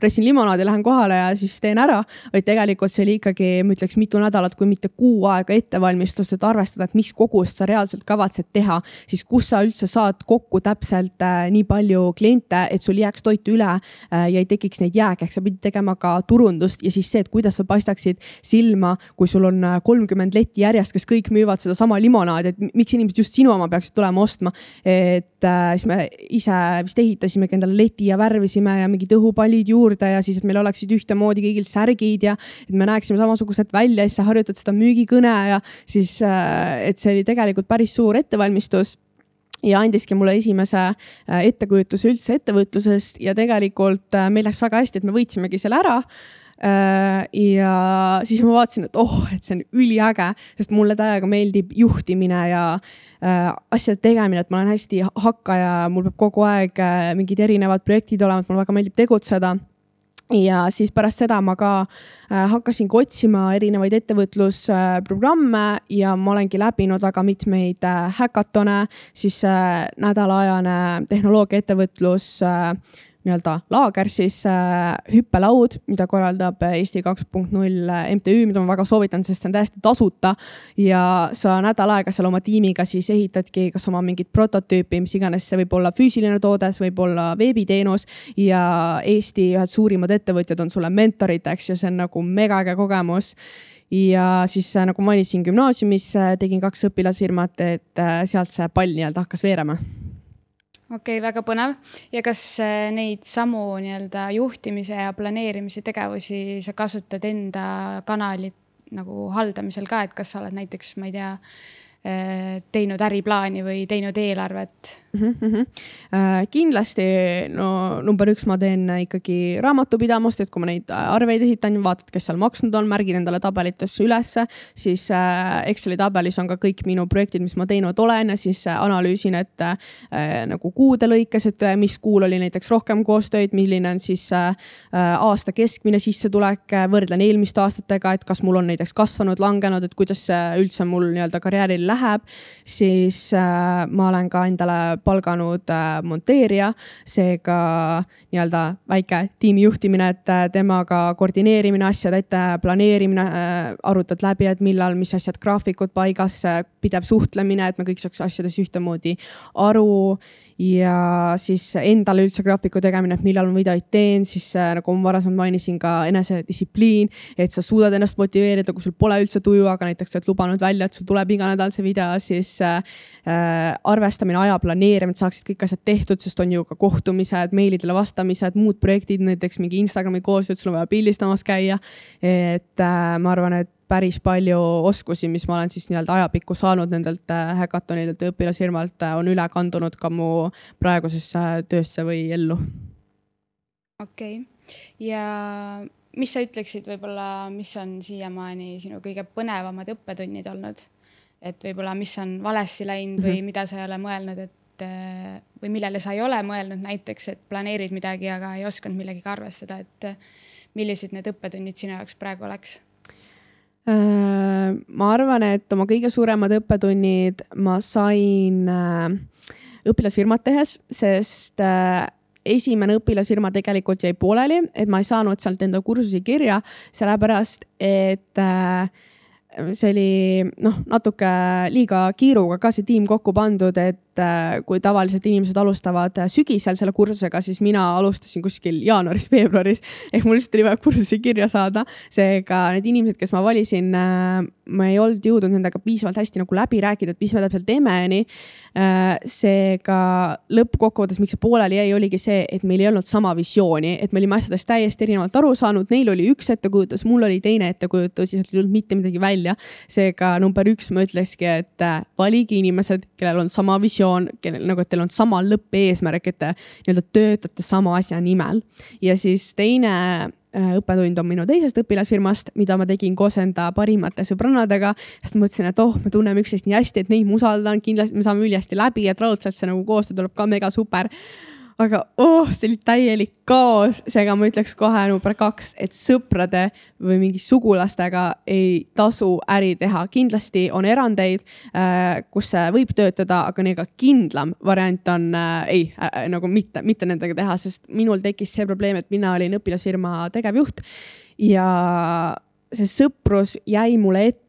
pressin 0.00 0.24
limonaadi, 0.26 0.66
lähen 0.66 0.82
kohale 0.82 1.20
ja 1.20 1.30
siis 1.38 1.54
teen 1.60 1.78
ära. 1.78 2.02
vaid 2.32 2.46
tegelikult 2.46 2.92
see 2.92 3.04
oli 3.06 3.16
ikkagi, 3.20 3.50
ma 3.66 3.76
ütleks 3.76 3.98
mitu 4.00 4.20
nädalat, 4.22 4.56
kui 4.58 4.66
mitte 4.66 4.88
kuu 4.88 5.26
aega 5.30 5.54
ettevalmistust, 5.54 6.34
et 6.36 6.46
arvestada, 6.46 6.88
et 6.88 6.96
mis 6.98 7.12
kogust 7.16 7.60
sa 7.60 7.68
reaalselt 7.68 8.04
kavatsed 8.08 8.50
teha, 8.52 8.80
siis 9.06 9.24
kus 9.28 9.52
sa 9.52 9.62
üldse 9.64 9.88
saad 9.90 10.24
kokku 10.26 10.62
täpselt 10.64 11.22
äh, 11.22 11.46
nii 11.52 11.64
palju 11.68 12.08
kliente, 12.18 12.66
et 12.70 12.82
sul 12.82 13.00
jääks 13.00 13.24
toitu 13.24 13.56
üle 13.56 13.68
äh, 13.70 14.26
ja 14.32 14.42
ei 14.42 14.48
tekiks 14.48 14.82
neid 14.82 14.96
jääke, 14.98 15.26
ehk 15.26 15.36
sa 15.36 15.44
pidid 15.44 15.62
tegema 15.64 15.96
ka 16.00 16.16
turundust 16.28 16.82
ja 16.84 16.92
siis 16.94 17.10
see, 17.12 17.22
et 17.24 17.30
kuidas 17.32 17.51
kuidas 17.52 17.60
sa 17.60 17.66
paistaksid 17.68 18.20
silma, 18.42 18.96
kui 19.16 19.28
sul 19.28 19.44
on 19.48 19.62
äh, 19.64 19.80
kolmkümmend 19.84 20.34
letti 20.34 20.64
järjest, 20.64 20.94
kes 20.94 21.06
kõik 21.08 21.30
müüvad 21.34 21.62
sedasama 21.62 21.98
limonaadi, 22.00 22.52
et 22.52 22.74
miks 22.74 22.94
inimesed 22.96 23.18
just 23.18 23.36
sinu 23.36 23.52
oma 23.52 23.68
peaksid 23.68 23.94
tulema 23.94 24.22
ostma. 24.22 24.52
et 24.84 25.44
äh, 25.44 25.74
siis 25.76 25.86
me 25.86 26.08
ise 26.30 26.58
vist 26.86 26.98
ehitasimegi 26.98 27.56
endale 27.56 27.76
leti 27.76 28.08
ja 28.08 28.18
värvisime 28.18 28.80
ja 28.80 28.88
mingid 28.88 29.12
õhupallid 29.12 29.68
juurde 29.68 30.14
ja 30.14 30.22
siis, 30.22 30.38
et 30.38 30.48
meil 30.48 30.60
oleksid 30.62 30.90
ühtemoodi 30.92 31.44
kõigil 31.44 31.68
särgid 31.68 32.26
ja 32.26 32.36
et 32.66 32.74
me 32.74 32.86
näeksime 32.88 33.20
samasugused 33.20 33.72
välja 33.72 34.06
ja 34.06 34.10
siis 34.10 34.20
sa 34.20 34.26
harjutad 34.28 34.58
seda 34.58 34.74
müügikõne 34.76 35.36
ja 35.52 35.62
siis, 35.86 36.20
äh, 36.24 36.88
et 36.88 36.98
see 36.98 37.16
oli 37.16 37.24
tegelikult 37.26 37.68
päris 37.68 37.94
suur 37.96 38.16
ettevalmistus 38.16 38.96
ja 39.62 39.78
andiski 39.78 40.16
mulle 40.18 40.34
esimese 40.34 40.88
ettekujutuse 41.28 42.08
üldse 42.10 42.38
ettevõtlusest 42.40 43.20
ja 43.22 43.34
tegelikult 43.38 44.16
meil 44.34 44.48
läks 44.48 44.58
väga 44.58 44.80
hästi, 44.82 44.98
et 44.98 45.06
me 45.06 45.14
võitsimegi 45.14 45.60
selle 45.62 45.78
ära 45.78 46.00
Äh, 46.02 46.41
ja 46.62 47.72
siis 48.28 48.42
ma 48.46 48.52
vaatasin, 48.54 48.86
et 48.86 48.98
oh, 49.00 49.16
et 49.34 49.42
see 49.42 49.56
on 49.56 49.64
üliäge, 49.82 50.28
sest 50.60 50.70
mulle 50.74 50.94
täiega 50.98 51.26
meeldib 51.26 51.72
juhtimine 51.74 52.44
ja 52.52 52.62
äh, 52.76 53.50
asjade 53.74 53.98
tegemine, 54.04 54.44
et 54.44 54.52
ma 54.52 54.60
olen 54.60 54.70
hästi 54.76 55.02
hakkaja, 55.24 55.74
mul 55.90 56.06
peab 56.06 56.20
kogu 56.28 56.46
aeg 56.46 56.78
äh, 56.78 57.10
mingid 57.18 57.42
erinevad 57.42 57.82
projektid 57.86 58.22
olema, 58.22 58.44
et 58.44 58.50
mulle 58.50 58.62
väga 58.62 58.78
meeldib 58.78 58.96
tegutseda. 58.98 59.56
Ja 60.32 60.66
siis 60.72 60.92
pärast 60.94 61.20
seda 61.20 61.40
ma 61.44 61.54
ka 61.58 61.72
äh, 61.82 62.46
hakkasingi 62.54 62.96
otsima 63.02 63.50
erinevaid 63.56 63.92
ettevõtlusprogramme 63.98 65.64
äh, 65.74 65.80
ja 65.98 66.14
ma 66.16 66.32
olengi 66.32 66.60
läbinud 66.60 67.02
väga 67.02 67.24
mitmeid 67.26 67.84
äh, 67.84 68.06
häkatone, 68.20 68.86
siis 69.14 69.42
äh, 69.44 69.84
nädalaajane 70.00 71.08
tehnoloogiaettevõtlus 71.10 72.28
äh, 72.48 72.70
nii-öelda 73.26 73.58
laager 73.70 74.08
siis 74.10 74.40
äh, 74.46 74.96
hüppelaud, 75.12 75.78
mida 75.90 76.06
korraldab 76.10 76.62
Eesti 76.72 77.02
kaks 77.04 77.26
punkt 77.30 77.52
null 77.54 77.90
MTÜ, 78.16 78.46
mida 78.50 78.62
ma 78.62 78.72
väga 78.72 78.86
soovitan, 78.88 79.24
sest 79.26 79.42
see 79.42 79.50
on 79.50 79.56
täiesti 79.56 79.82
tasuta. 79.82 80.34
ja 80.76 81.02
sa 81.38 81.60
nädal 81.62 81.94
aega 81.96 82.12
seal 82.14 82.28
oma 82.30 82.40
tiimiga 82.44 82.84
siis 82.88 83.10
ehitadki 83.14 83.70
kas 83.74 83.88
oma 83.88 84.02
mingit 84.02 84.32
prototüüpi, 84.32 85.02
mis 85.04 85.14
iganes 85.18 85.48
see 85.48 85.60
võib 85.62 85.76
olla 85.78 85.92
füüsiline 85.94 86.40
toode, 86.42 86.72
see 86.72 86.88
võib 86.88 87.02
olla 87.06 87.32
veebiteenus. 87.38 88.06
Ja 88.36 88.62
Eesti 89.06 89.52
ühed 89.56 89.70
suurimad 89.70 90.10
ettevõtjad 90.10 90.60
on 90.64 90.70
sulle 90.70 90.90
mentoriteks 90.90 91.72
ja 91.72 91.78
see 91.78 91.90
on 91.92 92.02
nagu 92.04 92.22
megaäge 92.26 92.76
kogemus. 92.78 93.34
Ja 93.92 94.44
siis 94.48 94.70
äh, 94.76 94.86
nagu 94.88 95.02
mainisin, 95.04 95.42
gümnaasiumis 95.44 96.14
äh, 96.16 96.30
tegin 96.40 96.62
kaks 96.62 96.88
õpilasfirmat, 96.88 97.60
et 97.60 98.00
äh, 98.00 98.22
sealt 98.24 98.48
see 98.48 98.70
pall 98.72 98.96
nii-öelda 98.96 99.26
hakkas 99.26 99.44
veerema 99.44 99.76
okei 100.92 101.18
okay,, 101.18 101.22
väga 101.24 101.42
põnev. 101.46 101.76
ja 102.12 102.22
kas 102.22 102.42
äh, 102.60 102.88
neid 102.94 103.26
samu 103.28 103.64
nii-öelda 103.82 104.30
juhtimise 104.38 104.98
ja 105.06 105.12
planeerimise 105.16 105.82
tegevusi 105.82 106.60
sa 106.62 106.76
kasutad 106.76 107.24
enda 107.24 108.02
kanalit 108.06 108.58
nagu 108.92 109.30
haldamisel 109.32 109.86
ka, 109.88 110.02
et 110.04 110.12
kas 110.12 110.34
sa 110.34 110.42
oled 110.42 110.52
näiteks, 110.52 110.96
ma 111.00 111.08
ei 111.08 111.14
tea 111.14 111.30
Äh, 112.02 112.64
teinud 112.74 112.98
äriplaani 112.98 113.60
või 113.62 113.84
teinud 113.86 114.16
eelarvet 114.18 114.90
mm? 115.12 115.34
-hmm. 115.40 115.66
Kindlasti 116.50 117.02
no 117.48 118.00
number 118.02 118.28
üks, 118.28 118.46
ma 118.46 118.58
teen 118.58 118.88
ikkagi 119.04 119.58
raamatupidamust, 119.62 120.40
et 120.40 120.50
kui 120.50 120.60
ma 120.62 120.68
neid 120.70 120.90
arveid 120.92 121.42
esitan, 121.42 121.78
vaatad, 121.84 122.10
kes 122.12 122.28
seal 122.28 122.40
maksnud 122.40 122.74
on, 122.74 122.88
märgin 122.88 123.20
endale 123.20 123.40
tabelitesse 123.40 124.04
ülesse, 124.04 124.46
siis 124.74 125.10
äh, 125.10 125.68
Exceli 125.70 125.96
tabelis 125.96 126.38
on 126.38 126.48
ka 126.48 126.56
kõik 126.60 126.84
minu 126.86 127.06
projektid, 127.06 127.42
mis 127.42 127.56
ma 127.56 127.66
teinud 127.66 127.98
olen 127.98 128.32
ja 128.34 128.36
siis 128.36 128.66
äh, 128.66 128.80
analüüsin, 128.82 129.34
et 129.34 129.64
nagu 130.46 130.70
kuude 130.74 131.06
lõikes, 131.06 131.46
et 131.48 131.62
mis 131.76 131.98
kuul 132.02 132.24
oli 132.26 132.38
näiteks 132.38 132.70
rohkem 132.70 133.04
koostöid, 133.04 133.52
milline 133.52 133.90
on 133.90 134.00
siis 134.00 134.28
aasta 134.32 135.52
keskmine 135.52 135.98
sissetulek, 136.02 136.72
võrdlen 136.90 137.20
eelmiste 137.20 137.60
aastatega, 137.60 138.12
et 138.16 138.24
kas 138.24 138.42
mul 138.42 138.58
on 138.60 138.66
näiteks 138.70 138.92
kasvanud, 138.96 139.40
langenud, 139.40 139.84
et 139.84 139.94
kuidas 139.94 140.24
üldse 140.58 140.84
mul 140.88 141.10
nii-öelda 141.12 141.40
karjääril 141.42 141.86
läheb, 141.86 142.26
siis 142.64 143.30
ma 143.32 144.08
olen 144.08 144.30
ka 144.32 144.44
endale 144.50 144.78
palganud 145.04 145.70
äh, 145.72 146.00
monteerija, 146.06 146.72
seega 147.08 147.58
nii-öelda 148.32 148.62
väike 148.88 149.22
tiimi 149.42 149.66
juhtimine, 149.66 150.10
et 150.14 150.32
äh, 150.32 150.44
temaga 150.52 151.02
koordineerimine, 151.18 151.86
asjade 151.88 152.22
ette 152.22 152.42
planeerimine, 152.62 153.26
arutad 153.82 154.22
läbi, 154.24 154.48
et 154.50 154.62
millal, 154.64 154.96
mis 154.98 155.14
asjad, 155.16 155.38
graafikud 155.42 155.92
paigas, 155.94 156.42
pidev 156.82 157.06
suhtlemine, 157.08 157.68
et 157.68 157.78
me 157.78 157.86
kõik 157.88 158.02
saaks 158.02 158.22
asjadest 158.24 158.62
ühtemoodi 158.64 159.16
aru 159.54 160.18
ja 160.60 161.34
siis 161.40 161.64
endale 161.80 162.26
üldse 162.26 162.44
graafiku 162.44 162.80
tegemine, 162.82 163.16
et 163.16 163.24
millal 163.26 163.48
ma 163.50 163.58
videoid 163.60 163.88
teen, 163.92 164.26
siis 164.28 164.50
äh, 164.58 164.72
nagu 164.78 164.94
ma 164.96 165.10
varasemalt 165.10 165.38
mainisin 165.38 165.78
ka 165.82 165.94
enesedistsipliin, 166.10 167.10
et 167.38 167.54
sa 167.54 167.64
suudad 167.64 167.94
ennast 167.96 168.18
motiveerida, 168.20 168.74
kui 168.74 168.84
sul 168.84 168.96
pole 168.98 169.20
üldse 169.22 169.42
tuju, 169.44 169.66
aga 169.70 169.90
näiteks 169.90 170.14
sa 170.14 170.20
oled 170.20 170.30
lubanud 170.30 170.62
välja, 170.62 170.88
et 170.88 170.98
sul 170.98 171.08
tuleb 171.08 171.34
iga 171.36 171.50
nädal 171.52 171.74
see 171.74 171.84
video, 171.86 172.08
siis 172.22 172.54
äh, 172.64 172.80
äh, 173.26 173.72
arvestamine, 173.94 174.40
aja 174.44 174.58
planeerimine, 174.62 175.16
et 175.16 175.22
saaksid 175.22 175.52
kõik 175.52 175.66
asjad 175.68 175.82
tehtud, 175.88 176.22
sest 176.22 176.40
on 176.42 176.56
ju 176.56 176.66
ka 176.68 176.78
kohtumised, 176.78 177.56
meilidele 177.56 177.96
vastamised, 177.96 178.58
muud 178.58 178.80
projektid, 178.82 179.24
näiteks 179.24 179.60
mingi 179.62 179.82
Instagrami 179.82 180.22
koostööd, 180.24 180.60
sul 180.60 180.72
on 180.72 180.80
vaja 180.80 180.90
pildistamas 180.90 181.44
käia. 181.46 181.78
et 182.22 182.80
äh, 182.80 183.18
ma 183.18 183.32
arvan, 183.32 183.62
et 183.62 183.70
päris 183.92 184.18
palju 184.24 184.58
oskusi, 184.88 185.28
mis 185.28 185.44
ma 185.48 185.58
olen 185.58 185.72
siis 185.74 185.90
nii-öelda 185.90 186.16
ajapikku 186.20 186.56
saanud 186.56 186.92
nendelt 186.92 187.34
häkatonidelt 187.58 188.22
ja 188.22 188.32
õpilasfirmalt, 188.32 189.04
on 189.18 189.28
üle 189.28 189.44
kandunud 189.52 189.98
ka 190.00 190.10
mu 190.12 190.28
praegusesse 190.80 191.42
töösse 191.68 192.06
või 192.08 192.24
ellu. 192.32 192.56
okei 194.00 194.38
okay., 194.40 194.48
ja 195.02 195.26
mis 196.16 196.32
sa 196.32 196.42
ütleksid 196.44 196.88
võib-olla, 196.88 197.50
mis 197.52 197.74
on 197.80 197.98
siiamaani 198.04 198.78
sinu 198.80 199.02
kõige 199.04 199.26
põnevamad 199.28 199.92
õppetunnid 199.96 200.48
olnud? 200.48 200.80
et 201.42 201.64
võib-olla, 201.66 201.94
mis 201.98 202.12
on 202.22 202.36
valesti 202.42 202.86
läinud 202.86 203.20
või 203.20 203.32
mm 203.32 203.38
-hmm. 203.38 203.46
mida 203.50 203.66
sa 203.66 203.80
ei 203.80 203.84
ole 203.84 203.98
mõelnud, 203.98 204.38
et 204.38 204.58
et 204.82 205.62
või 205.62 205.68
millele 205.76 206.00
sa 206.00 206.12
ei 206.12 206.20
ole 206.22 206.38
mõelnud 206.42 206.80
näiteks, 206.82 207.28
et 207.28 207.42
planeerid 207.48 207.92
midagi, 207.94 208.28
aga 208.30 208.54
ei 208.56 208.64
osanud 208.66 208.96
millegagi 208.96 209.28
arvestada, 209.28 209.78
et 209.78 210.18
millised 210.74 211.12
need 211.12 211.28
õppetunnid 211.28 211.76
sinu 211.76 211.92
jaoks 211.92 212.16
praegu 212.18 212.48
oleks? 212.48 212.80
Ma 213.86 215.08
arvan, 215.10 215.42
et 215.42 215.72
oma 215.74 215.88
kõige 215.90 216.10
suuremad 216.12 216.52
õppetunnid 216.60 217.42
ma 217.58 217.80
sain 217.82 218.68
õpilasfirmat 219.90 220.44
tehes, 220.46 220.76
sest 220.86 221.62
esimene 222.46 222.96
õpilasfirma 222.98 223.52
tegelikult 223.54 224.02
jäi 224.04 224.14
pooleli, 224.18 224.60
et 224.74 224.90
ma 224.90 225.00
ei 225.02 225.06
saanud 225.06 225.40
sealt 225.42 225.62
enda 225.62 225.80
kursusi 225.84 226.22
kirja, 226.26 226.60
sellepärast 226.94 227.66
et 227.82 228.42
äh, 228.42 228.90
see 229.76 229.90
oli 229.92 230.44
noh, 230.64 230.78
natuke 230.88 231.28
liiga 231.72 232.06
kiiruga 232.16 232.58
ka 232.62 232.70
see 232.74 232.86
tiim 232.88 233.06
kokku 233.08 233.34
pandud, 233.36 233.76
et 233.80 234.20
äh, 234.20 234.60
kui 234.66 234.80
tavaliselt 234.82 235.26
inimesed 235.28 235.58
alustavad 235.60 236.22
sügisel 236.32 236.78
selle 236.78 236.94
kursusega, 236.96 237.42
siis 237.44 237.60
mina 237.64 237.84
alustasin 237.98 238.44
kuskil 238.44 238.80
jaanuaris-veebruaris 238.86 239.82
ehk 240.14 240.26
mul 240.26 240.38
lihtsalt 240.38 240.58
oli 240.58 240.66
vaja 240.68 240.80
kursusi 240.82 241.20
kirja 241.24 241.48
saada. 241.52 241.84
seega 242.12 242.64
need 242.76 242.88
inimesed, 242.88 243.18
kes 243.20 243.34
ma 243.34 243.44
valisin, 243.44 243.92
äh, 243.96 244.42
ma 244.70 244.86
ei 244.90 244.98
olnud 245.02 245.24
jõudnud 245.26 245.50
nendega 245.50 245.80
piisavalt 245.82 246.18
hästi 246.20 246.42
nagu 246.42 246.56
läbi 246.56 246.80
rääkida, 246.82 247.14
et 247.14 247.22
mis 247.22 247.32
me 247.34 247.42
täpselt 247.42 247.66
teeme, 247.66 247.94
onju. 248.06 248.24
Äh, 248.72 249.18
seega 249.28 249.98
lõppkokkuvõttes, 250.54 251.18
miks 251.20 251.34
see 251.34 251.40
pooleli 251.42 251.76
jäi, 251.76 251.90
oligi 251.96 252.20
see, 252.20 252.38
et 252.48 252.62
meil 252.68 252.80
ei 252.80 252.88
olnud 252.88 253.06
sama 253.08 253.34
visiooni, 253.36 253.96
et 254.00 254.14
me 254.14 254.22
olime 254.22 254.38
asjadest 254.38 254.68
täiesti 254.68 255.06
erinevalt 255.06 255.36
aru 255.36 255.52
saanud, 255.58 255.90
neil 255.92 256.12
oli 256.14 256.30
üks 256.32 256.48
ettekujutus, 256.54 257.04
mul 257.08 257.26
oli 257.28 257.40
teine 257.44 257.68
ettekujutus 257.74 258.32
ja 258.32 258.38
sealt 258.38 258.52
ei 258.52 258.60
tulnud 258.60 258.72
mitte 258.72 258.96
midagi 258.96 259.20
välja. 259.20 259.56
seega 259.92 260.34
number 260.40 260.68
üks 260.70 260.88
ma 260.94 261.04
ütlekski, 261.04 261.48
et 261.62 261.86
valige 262.18 262.56
inimesed, 262.56 263.04
kellel 263.20 263.42
on 263.44 263.52
sama 263.52 263.78
visioon 263.82 264.30
kellel 264.40 264.64
nagu, 264.68 264.80
et 264.80 264.88
teil 264.92 265.04
on 265.04 265.12
sama 265.12 265.42
lõppeesmärk, 265.44 266.30
et 266.32 266.38
te 266.38 266.52
nii-öelda 266.86 267.04
töötate 267.12 267.66
sama 267.66 267.96
asja 267.98 268.20
nimel. 268.20 268.62
ja 269.02 269.16
siis 269.18 269.50
teine 269.58 269.92
äh, 269.92 270.30
õppetund 270.52 271.18
on 271.18 271.28
minu 271.28 271.46
teisest 271.48 271.78
õpilasfirmast, 271.82 272.52
mida 272.60 272.76
ma 272.80 272.86
tegin 272.88 273.14
koos 273.16 273.38
enda 273.40 273.70
parimate 273.76 274.26
sõbrannadega, 274.28 274.92
sest 275.22 275.38
mõtlesin, 275.38 275.70
et 275.70 275.80
oh, 275.82 275.96
me 276.04 276.12
tunneme 276.12 276.44
üksteist 276.44 276.68
nii 276.68 276.76
hästi, 276.76 277.06
et 277.06 277.12
neid 277.12 277.28
ma 277.28 277.38
usaldan, 277.38 277.80
kindlasti 277.84 278.18
me 278.18 278.26
saame 278.26 278.44
ülihästi 278.44 278.78
läbi, 278.78 279.06
et 279.08 279.20
raudselt 279.20 279.56
see 279.56 279.70
nagu 279.70 279.84
koostöö 279.88 280.18
tuleb 280.20 280.36
ka 280.36 280.46
mega 280.50 280.70
super 280.74 281.08
aga 281.80 282.02
oh, 282.20 282.50
see 282.52 282.68
oli 282.70 282.78
täielik 282.84 283.32
kaos, 283.48 284.02
seega 284.10 284.34
ma 284.38 284.48
ütleks 284.50 284.74
kohe 284.78 285.04
number 285.10 285.34
kaks, 285.38 285.72
et 285.80 285.96
sõprade 285.96 286.66
või 287.02 287.18
mingi 287.22 287.40
sugulastega 287.42 288.24
ei 288.46 288.84
tasu 288.98 289.34
äri 289.50 289.74
teha. 289.80 290.04
kindlasti 290.12 290.68
on 290.74 290.88
erandeid 290.88 291.44
äh,, 291.72 292.22
kus 292.30 292.52
see 292.52 292.68
võib 292.74 292.92
töötada, 292.96 293.46
aga 293.48 293.62
kõige 293.62 293.86
kindlam 293.96 294.54
variant 294.64 295.08
on 295.14 295.32
äh, 295.34 295.72
ei 295.72 295.82
äh, 295.96 296.28
nagu 296.32 296.50
mitte, 296.50 296.82
mitte 296.82 297.08
nendega 297.08 297.36
teha, 297.38 297.56
sest 297.56 297.88
minul 297.88 298.22
tekkis 298.22 298.52
see 298.52 298.68
probleem, 298.68 299.00
et 299.00 299.10
mina 299.10 299.34
olin 299.36 299.58
õpilasfirma 299.58 300.28
tegevjuht 300.34 300.82
ja 301.42 301.68
see 302.72 302.88
sõprus 302.88 303.56
jäi 303.68 303.96
mulle 304.00 304.26
ette 304.30 304.42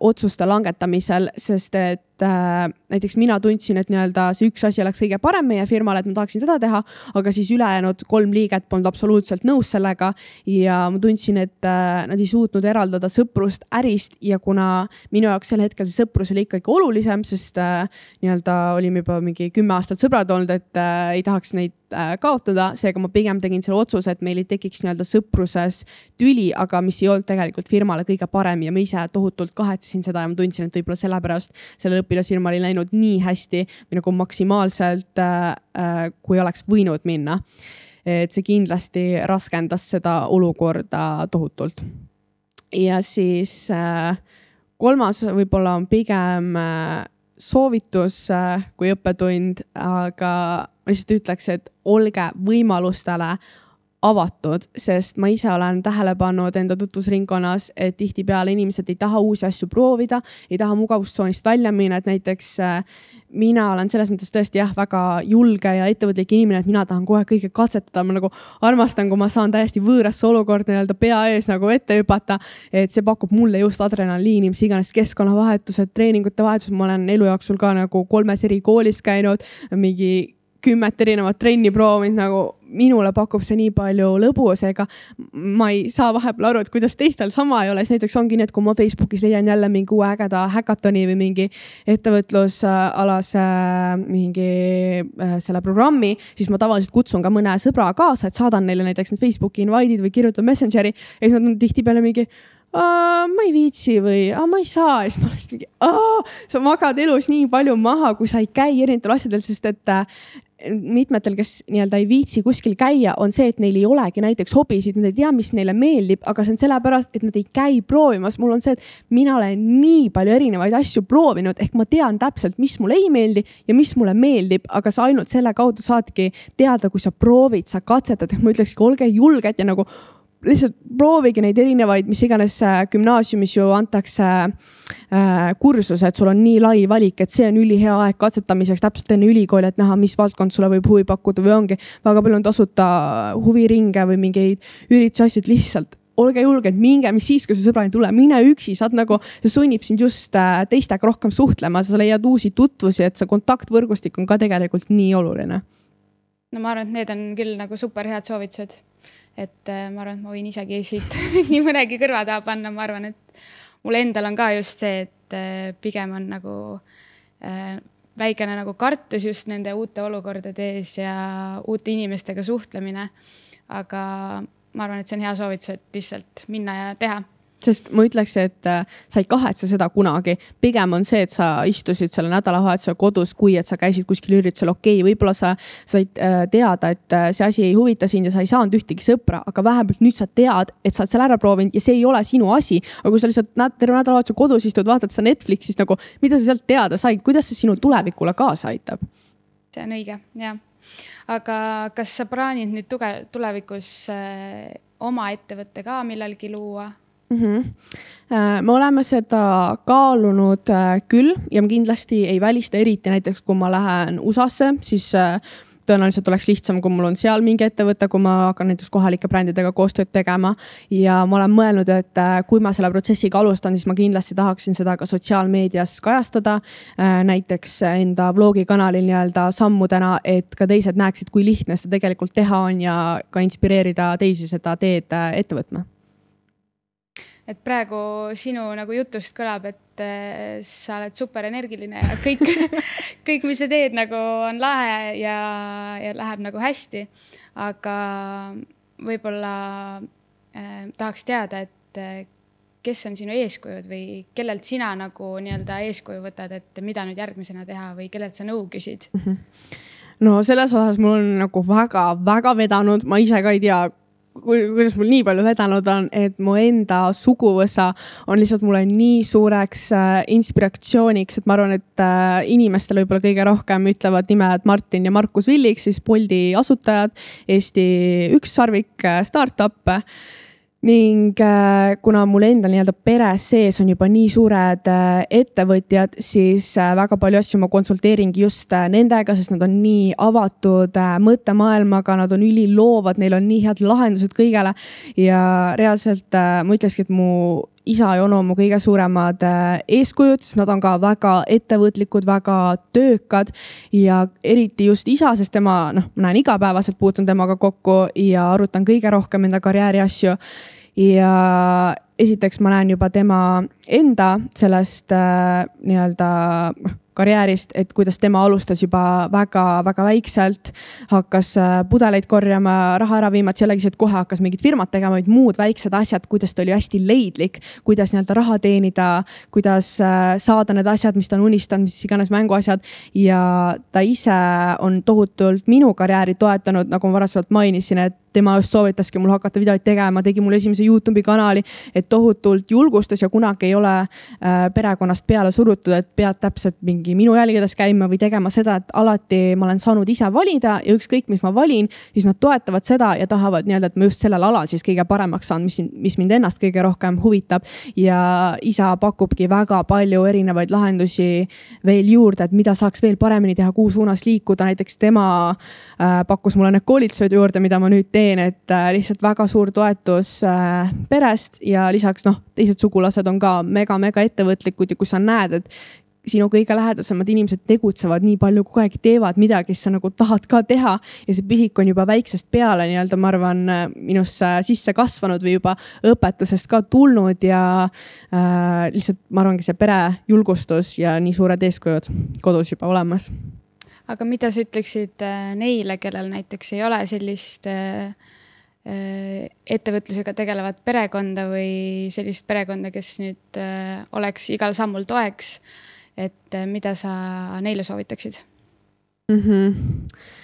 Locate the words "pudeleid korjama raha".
321.90-323.18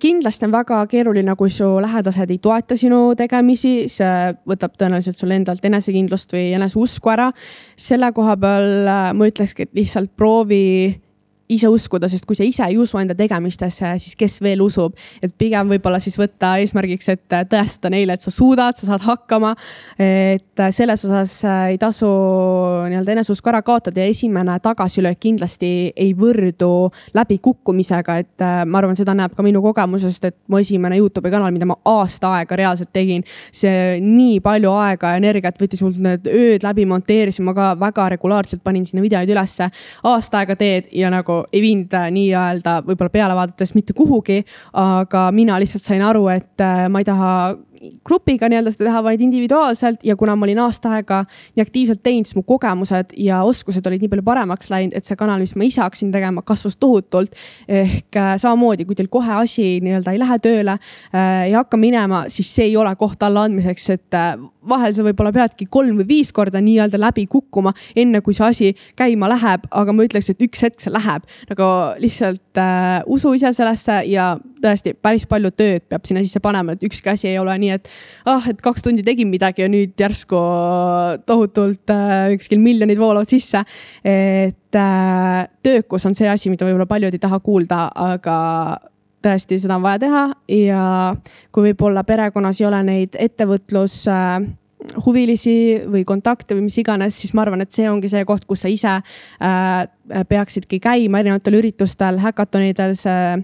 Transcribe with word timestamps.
kindlasti 0.00 0.46
on 0.46 0.52
väga 0.52 0.80
keeruline, 0.90 1.34
kui 1.36 1.50
su 1.50 1.66
lähedased 1.82 2.30
ei 2.30 2.38
toeta 2.42 2.76
sinu 2.78 3.00
tegemisi, 3.18 3.88
see 3.92 4.32
võtab 4.48 4.76
tõenäoliselt 4.78 5.18
sul 5.18 5.34
endalt 5.34 5.64
enesekindlust 5.64 6.34
või 6.34 6.52
eneseusku 6.56 7.12
ära. 7.12 7.30
selle 7.76 8.12
koha 8.12 8.36
peal 8.36 8.90
ma 9.16 9.28
ütlekski, 9.28 9.62
et 9.62 9.74
lihtsalt 9.74 10.12
proovi 10.16 11.01
ise 11.52 11.70
uskuda, 11.72 12.08
sest 12.10 12.26
kui 12.28 12.38
sa 12.38 12.46
ise 12.46 12.66
ei 12.68 12.78
usu 12.80 12.98
enda 13.00 13.16
tegemistesse, 13.18 13.94
siis 14.02 14.16
kes 14.18 14.40
veel 14.44 14.62
usub. 14.64 14.96
et 15.22 15.32
pigem 15.38 15.68
võib-olla 15.74 16.00
siis 16.02 16.16
võtta 16.18 16.56
eesmärgiks, 16.62 17.08
et 17.12 17.36
tõestada 17.50 17.92
neile, 17.92 18.16
et 18.16 18.24
sa 18.24 18.30
suudad, 18.30 18.76
sa 18.76 18.86
saad 18.86 19.04
hakkama. 19.06 19.54
et 19.98 20.64
selles 20.70 21.04
osas 21.04 21.38
ei 21.70 21.78
tasu 21.78 22.08
nii-öelda 22.88 23.16
eneseusku 23.16 23.52
ära 23.52 23.62
kaotada 23.62 24.00
ja 24.00 24.10
esimene 24.10 24.58
tagasilöök 24.62 25.20
kindlasti 25.22 25.92
ei 25.96 26.12
võrdu 26.18 26.90
läbikukkumisega, 27.14 28.16
et 28.22 28.44
ma 28.66 28.80
arvan, 28.80 28.96
seda 28.98 29.14
näeb 29.16 29.34
ka 29.36 29.44
minu 29.44 29.62
kogemusest, 29.64 30.24
et 30.28 30.36
mu 30.50 30.60
esimene 30.60 30.98
Youtube'i 31.00 31.32
kanal, 31.32 31.52
mida 31.54 31.68
ma 31.68 31.76
aasta 31.88 32.34
aega 32.38 32.58
reaalselt 32.58 32.92
tegin, 32.94 33.24
see 33.54 34.00
nii 34.02 34.40
palju 34.44 34.72
aega 34.82 35.14
ja 35.14 35.22
energiat 35.22 35.60
võttis 35.60 35.82
mul 35.84 35.96
need 36.02 36.28
ööd 36.28 36.66
läbi, 36.66 36.86
monteerisin, 36.88 37.46
ma 37.46 37.54
ka 37.56 37.72
väga 37.80 38.08
regulaarselt 38.16 38.62
panin 38.64 38.86
sinna 38.88 39.04
videoid 39.04 39.30
ülesse. 39.32 39.70
aasta 40.08 40.42
aega 40.42 40.56
teed 40.58 40.90
ja 40.92 41.10
nagu 41.12 41.41
ei 41.52 41.64
viinud 41.64 41.96
nii-öelda 42.16 42.78
võib-olla 42.86 43.12
peale 43.12 43.36
vaadates 43.38 43.74
mitte 43.74 43.96
kuhugi, 43.96 44.42
aga 44.78 45.28
mina 45.34 45.58
lihtsalt 45.60 45.84
sain 45.84 46.02
aru, 46.04 46.28
et 46.32 46.64
äh, 46.64 46.86
ma 46.92 47.02
ei 47.02 47.08
taha 47.08 47.32
grupiga 48.06 48.48
nii-öelda 48.50 48.72
seda 48.72 48.86
teha, 48.86 49.00
vaid 49.04 49.22
individuaalselt 49.24 50.04
ja 50.06 50.16
kuna 50.16 50.36
ma 50.38 50.46
olin 50.46 50.60
aasta 50.62 50.92
aega 50.96 51.22
nii 51.56 51.64
aktiivselt 51.64 52.02
teinud, 52.04 52.28
siis 52.28 52.38
mu 52.38 52.44
kogemused 52.46 53.14
ja 53.18 53.42
oskused 53.46 53.86
olid 53.88 54.04
nii 54.04 54.10
palju 54.12 54.26
paremaks 54.26 54.70
läinud, 54.70 54.94
et 54.96 55.08
see 55.08 55.18
kanal, 55.18 55.42
mis 55.42 55.54
ma 55.58 55.66
ise 55.66 55.82
hakkasin 55.82 56.12
tegema, 56.14 56.44
kasvas 56.46 56.76
tohutult. 56.80 57.34
ehk 57.68 58.16
äh, 58.16 58.34
samamoodi, 58.38 58.86
kui 58.86 58.98
teil 58.98 59.10
kohe 59.12 59.34
asi 59.42 59.80
nii-öelda 59.82 60.14
ei 60.14 60.22
lähe 60.22 60.38
tööle 60.42 60.76
äh,, 60.78 61.48
ei 61.48 61.56
hakka 61.56 61.80
minema, 61.80 62.24
siis 62.28 62.54
see 62.54 62.70
ei 62.70 62.76
ole 62.76 62.94
koht 62.96 63.22
allaandmiseks, 63.22 63.90
et 63.96 64.18
äh, 64.18 64.36
vahel 64.68 64.94
sa 64.94 65.04
võib-olla 65.06 65.32
peadki 65.34 65.66
kolm 65.70 65.98
või 66.00 66.08
viis 66.08 66.32
korda 66.34 66.60
nii-öelda 66.62 67.00
läbi 67.00 67.26
kukkuma, 67.30 67.72
enne 67.96 68.22
kui 68.24 68.36
see 68.36 68.46
asi 68.46 68.70
käima 68.98 69.30
läheb, 69.32 69.66
aga 69.70 69.94
ma 69.94 70.06
ütleks, 70.06 70.30
et 70.32 70.42
üks 70.44 70.62
hetk 70.66 70.82
see 70.82 70.92
läheb 70.92 71.26
nagu 71.50 71.68
lihtsalt 72.02 72.60
äh, 72.60 73.00
usu 73.10 73.34
ise 73.36 73.52
sellesse 73.56 74.02
ja 74.10 74.32
tõesti 74.62 74.94
päris 74.94 75.26
palju 75.30 75.50
tööd 75.56 75.86
peab 75.90 76.06
sinna 76.06 76.22
sisse 76.24 76.42
panema, 76.42 76.76
et 76.76 76.86
ükski 76.86 77.12
asi 77.12 77.30
ei 77.32 77.40
ole 77.40 77.56
nii, 77.58 77.78
et 77.78 77.90
ah, 78.30 78.46
et 78.50 78.60
kaks 78.62 78.84
tundi 78.86 79.04
tegin 79.06 79.30
midagi 79.32 79.64
ja 79.64 79.70
nüüd 79.72 79.96
järsku 79.98 80.38
tohutult 81.26 81.92
äh, 81.92 82.30
ükskil 82.36 82.62
miljonid 82.62 83.00
voolavad 83.00 83.30
sisse. 83.30 83.64
et 84.04 84.78
äh, 84.78 85.48
töökus 85.62 86.06
on 86.06 86.16
see 86.18 86.30
asi, 86.30 86.50
mida 86.52 86.66
võib-olla 86.68 86.88
paljud 86.90 87.14
ei 87.14 87.22
taha 87.22 87.42
kuulda, 87.42 87.88
aga 87.94 88.38
tõesti, 89.24 89.60
seda 89.62 89.78
on 89.78 89.84
vaja 89.84 90.02
teha 90.02 90.24
ja 90.52 90.82
kui 91.52 91.70
võib-olla 91.70 92.04
perekonnas 92.06 92.60
ei 92.60 92.68
ole 92.68 92.82
neid 92.86 93.16
ettevõtlus 93.20 94.02
äh, 94.10 94.42
huvilisi 95.06 95.54
või 95.90 96.04
kontakte 96.08 96.56
või 96.56 96.66
mis 96.66 96.78
iganes, 96.82 97.16
siis 97.20 97.34
ma 97.34 97.44
arvan, 97.44 97.62
et 97.62 97.72
see 97.74 97.88
ongi 97.90 98.10
see 98.10 98.24
koht, 98.28 98.46
kus 98.48 98.64
sa 98.64 98.72
ise 98.72 98.98
äh, 98.98 100.24
peaksidki 100.28 100.80
käima 100.82 101.22
erinevatel 101.22 101.60
üritustel, 101.60 102.20
häkatonidel, 102.22 102.96
see 102.98 103.38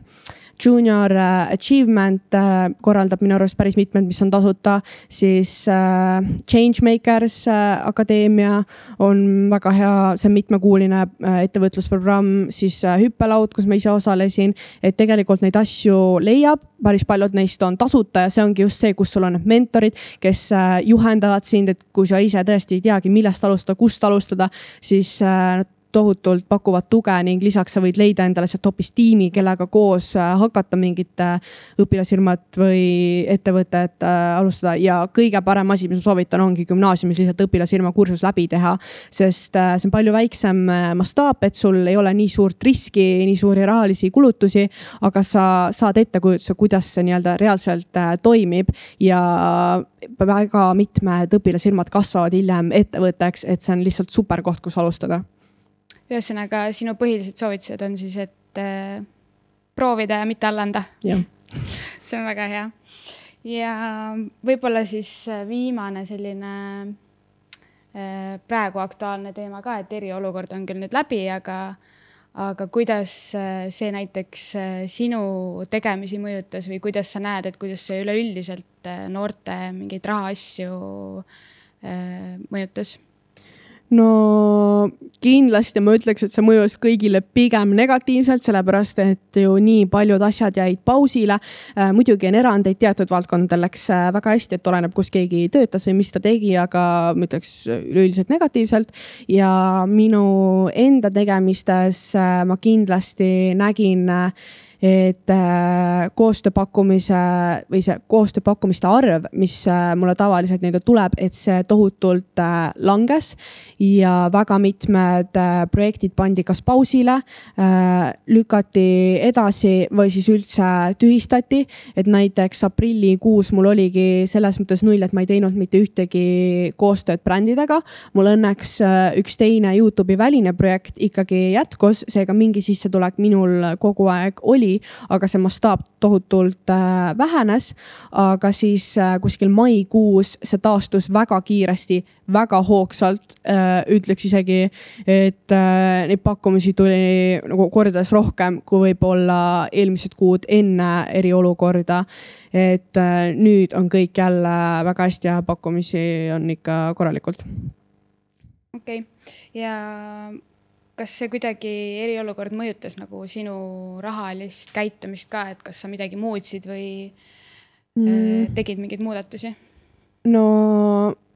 Junior 0.65 1.13
äh, 1.13 1.53
Achievement 1.53 2.35
äh, 2.35 2.71
korraldab 2.83 3.23
minu 3.23 3.37
arust 3.37 3.57
päris 3.59 3.77
mitmed, 3.79 4.09
mis 4.09 4.21
on 4.23 4.31
tasuta, 4.31 4.81
siis 5.09 5.53
äh, 5.71 6.19
Changemakers 6.51 7.45
Akadeemia 7.49 8.63
on 8.99 9.51
väga 9.53 9.73
hea, 9.75 9.95
see 10.19 10.29
on 10.29 10.35
mitmekuuline 10.35 11.05
ettevõtlusprogramm, 11.45 12.49
siis 12.55 12.81
hüppelaud, 12.83 13.55
kus 13.55 13.69
ma 13.71 13.79
ise 13.79 13.93
osalesin. 13.93 14.55
et 14.83 14.97
tegelikult 14.97 15.43
neid 15.43 15.57
asju 15.57 16.19
leiab, 16.23 16.61
päris 16.83 17.05
paljud 17.07 17.35
neist 17.35 17.63
on 17.63 17.79
tasuta 17.79 18.27
ja 18.27 18.31
see 18.31 18.45
ongi 18.45 18.63
just 18.63 18.83
see, 18.83 18.95
kus 18.99 19.13
sul 19.15 19.27
on 19.27 19.39
need 19.39 19.47
mentorid, 19.47 19.97
kes 20.21 20.49
juhendavad 20.87 21.47
sind, 21.47 21.73
et 21.75 21.83
kui 21.93 22.07
sa 22.07 22.19
ise 22.23 22.43
tõesti 22.47 22.79
ei 22.79 22.85
teagi, 22.85 23.11
millest 23.11 23.45
alustada, 23.45 23.79
kust 23.79 24.05
alustada, 24.05 24.51
siis 24.83 25.19
nad 25.23 25.67
tohutult 25.93 26.45
pakuvad 26.49 26.89
tuge 26.91 27.15
ning 27.25 27.43
lisaks 27.43 27.77
sa 27.77 27.81
võid 27.81 27.97
leida 28.01 28.27
endale 28.29 28.49
sealt 28.51 28.67
hoopis 28.69 28.91
tiimi, 28.97 29.31
kellega 29.33 29.67
koos 29.73 30.11
äh, 30.19 30.35
hakata 30.41 30.77
mingit 30.81 31.21
äh, 31.25 31.39
õpilasfirmat 31.81 32.59
või 32.61 32.83
ettevõtet 33.31 34.05
äh, 34.05 34.19
alustada 34.37 34.75
ja 34.81 35.01
kõige 35.15 35.41
parem 35.45 35.73
asi, 35.73 35.89
mis 35.89 36.03
ma 36.03 36.05
soovitan, 36.11 36.45
ongi 36.45 36.67
gümnaasiumis 36.69 37.23
lihtsalt 37.23 37.41
õpilasfirma 37.47 37.93
kursus 37.97 38.25
läbi 38.27 38.47
teha. 38.53 38.75
sest 39.11 39.57
see 39.57 39.89
on 39.89 39.93
palju 39.93 40.13
väiksem 40.13 40.61
mastaap, 40.99 41.43
et 41.49 41.57
sul 41.57 41.81
ei 41.89 41.97
ole 41.97 42.13
nii 42.15 42.29
suurt 42.33 42.63
riski, 42.65 43.07
nii 43.29 43.37
suuri 43.39 43.65
rahalisi 43.67 44.11
kulutusi, 44.13 44.67
aga 45.09 45.23
sa 45.25 45.45
saad 45.73 45.97
ettekujutuse, 46.05 46.55
kuidas 46.59 46.93
see 46.95 47.07
nii-öelda 47.09 47.39
reaalselt 47.41 48.03
toimib 48.23 48.71
ja 49.01 49.23
väga 50.21 50.69
mitmed 50.79 51.35
õpilasfirmad 51.41 51.91
kasvavad 51.93 52.37
hiljem 52.37 52.73
ettevõtteks, 52.77 53.49
et 53.49 53.65
see 53.65 53.75
on 53.75 53.85
lihtsalt 53.87 54.13
super 54.15 54.45
koht, 54.45 54.61
kus 54.65 54.79
alustada 54.79 55.23
ühesõnaga, 56.09 56.67
sinu 56.73 56.95
põhilised 56.99 57.39
soovitused 57.39 57.83
on 57.85 57.97
siis, 58.01 58.17
et 58.25 58.61
äh, 58.61 59.01
proovida 59.79 60.23
ja 60.23 60.29
mitte 60.29 60.49
alla 60.49 60.65
anda. 60.67 60.83
see 62.07 62.19
on 62.19 62.27
väga 62.29 62.49
hea. 62.53 62.65
ja 63.49 63.75
võib-olla 64.45 64.85
siis 64.89 65.11
äh, 65.31 65.45
viimane 65.49 66.05
selline 66.09 66.55
äh, 67.93 68.41
praegu 68.49 68.83
aktuaalne 68.83 69.33
teema 69.37 69.63
ka, 69.63 69.79
et 69.83 69.93
eriolukord 70.01 70.53
on 70.57 70.67
küll 70.69 70.83
nüüd 70.83 70.97
läbi, 70.97 71.23
aga 71.33 71.77
aga 72.39 72.69
kuidas 72.71 73.13
äh, 73.35 73.67
see 73.75 73.91
näiteks 73.95 74.43
äh, 74.59 74.83
sinu 74.91 75.65
tegemisi 75.71 76.21
mõjutas 76.23 76.69
või 76.71 76.81
kuidas 76.83 77.11
sa 77.15 77.23
näed, 77.23 77.49
et 77.49 77.59
kuidas 77.61 77.87
see 77.89 78.03
üleüldiselt 78.05 78.91
noorte 79.11 79.57
mingeid 79.75 80.07
rahaasju 80.07 80.73
mõjutas? 82.51 82.97
No 83.95 84.89
kindlasti 85.25 85.81
ma 85.83 85.95
ütleks, 85.99 86.25
et 86.25 86.35
see 86.35 86.45
mõjus 86.45 86.77
kõigile 86.81 87.21
pigem 87.35 87.73
negatiivselt, 87.77 88.45
sellepärast 88.45 89.01
et 89.03 89.41
ju 89.43 89.57
nii 89.63 89.87
paljud 89.91 90.23
asjad 90.23 90.59
jäid 90.61 90.83
pausile. 90.87 91.39
Äh, 91.75 91.91
muidugi 91.97 92.29
on 92.31 92.39
erandeid, 92.39 92.79
teatud 92.81 93.11
valdkondadel 93.11 93.65
läks 93.67 93.89
äh, 93.95 94.09
väga 94.15 94.37
hästi, 94.37 94.59
et 94.59 94.71
oleneb, 94.71 94.95
kus 94.97 95.11
keegi 95.15 95.47
töötas 95.55 95.89
või 95.89 95.99
mis 96.03 96.15
ta 96.15 96.23
tegi, 96.23 96.55
aga 96.61 96.85
ma 97.17 97.29
ütleks 97.29 97.53
üleüldiselt 97.73 98.31
negatiivselt. 98.33 98.95
ja 99.29 99.51
minu 99.89 100.69
enda 100.75 101.11
tegemistes 101.11 102.13
äh, 102.17 102.45
ma 102.47 102.57
kindlasti 102.61 103.55
nägin 103.59 104.07
et 104.83 105.31
äh, 105.31 106.07
koostööpakkumise 106.15 107.19
või 107.71 107.81
see 107.83 107.97
koostööpakkumiste 108.11 108.87
arv, 108.87 109.27
mis 109.35 109.57
äh, 109.67 109.91
mulle 109.99 110.15
tavaliselt 110.19 110.63
nii-öelda 110.63 110.81
tuleb, 110.87 111.17
et 111.19 111.35
see 111.35 111.65
tohutult 111.67 112.39
äh, 112.39 112.71
langes 112.79 113.33
ja 113.83 114.29
väga 114.33 114.59
mitmed 114.63 115.39
projektid 115.73 116.15
pandi 116.19 116.43
kas 116.47 116.61
pausile, 116.67 117.19
lükati 118.27 119.19
edasi 119.23 119.87
või 119.95 120.11
siis 120.13 120.27
üldse 120.33 120.69
tühistati. 120.99 121.61
et 121.97 122.07
näiteks 122.07 122.65
aprillikuus 122.65 123.53
mul 123.53 123.71
oligi 123.71 124.27
selles 124.27 124.59
mõttes 124.61 124.83
null, 124.87 125.03
et 125.03 125.13
ma 125.13 125.23
ei 125.23 125.31
teinud 125.31 125.55
mitte 125.55 125.79
ühtegi 125.79 126.73
koostööd 126.77 127.23
brändidega. 127.25 127.81
mul 128.15 128.33
õnneks 128.35 128.79
üks 129.19 129.39
teine 129.39 129.77
Youtube'i 129.77 130.19
väline 130.19 130.53
projekt 130.53 130.99
ikkagi 130.99 131.53
jätkus, 131.55 132.05
seega 132.09 132.35
mingi 132.35 132.63
sissetulek 132.63 133.19
minul 133.19 133.77
kogu 133.79 134.09
aeg 134.11 134.43
oli 134.43 134.68
oli, 134.69 134.81
aga 135.09 135.29
see 135.29 135.41
mastaap 135.41 135.85
tohutult 136.01 136.71
äh, 136.71 137.17
vähenes. 137.19 137.75
aga 138.13 138.53
siis 138.53 138.97
äh, 138.99 139.19
kuskil 139.21 139.49
maikuus 139.49 140.37
see 140.43 140.59
taastus 140.59 141.09
väga 141.13 141.41
kiiresti, 141.43 142.05
väga 142.33 142.63
hoogsalt. 142.63 143.39
Äh, 143.49 143.85
ütleks 143.89 144.25
isegi, 144.29 144.71
et 145.07 145.55
neid 146.09 146.23
pakkumisi 146.23 146.75
tuli 146.77 147.41
nagu 147.49 147.69
kordades 147.71 148.13
rohkem 148.13 148.61
kui 148.65 148.89
võib-olla 148.89 149.69
eelmised 149.73 150.15
kuud 150.17 150.47
enne 150.49 151.07
eriolukorda. 151.13 152.05
et 152.53 152.97
nüüd 153.37 153.75
on 153.77 153.91
kõik 153.93 154.17
jälle 154.17 154.55
väga 154.85 155.05
hästi 155.05 155.29
ja 155.29 155.43
pakkumisi 155.45 156.01
on 156.33 156.49
ikka 156.51 156.95
korralikult 156.97 157.45
okei 158.75 158.99
okay., 158.99 159.05
ja 159.55 159.75
kas 160.99 161.15
see 161.21 161.31
kuidagi 161.33 161.75
eriolukord 162.05 162.57
mõjutas 162.59 162.99
nagu 162.99 163.23
sinu 163.31 163.55
rahalist 164.05 164.73
käitumist 164.75 165.31
ka, 165.33 165.49
et 165.55 165.63
kas 165.65 165.85
sa 165.85 165.91
midagi 165.91 166.19
muutsid 166.21 166.67
või 166.69 166.89
äh, 167.09 168.03
mm. 168.03 168.53
tegid 168.59 168.83
mingeid 168.83 169.05
muudatusi? 169.05 169.55
no 170.29 170.45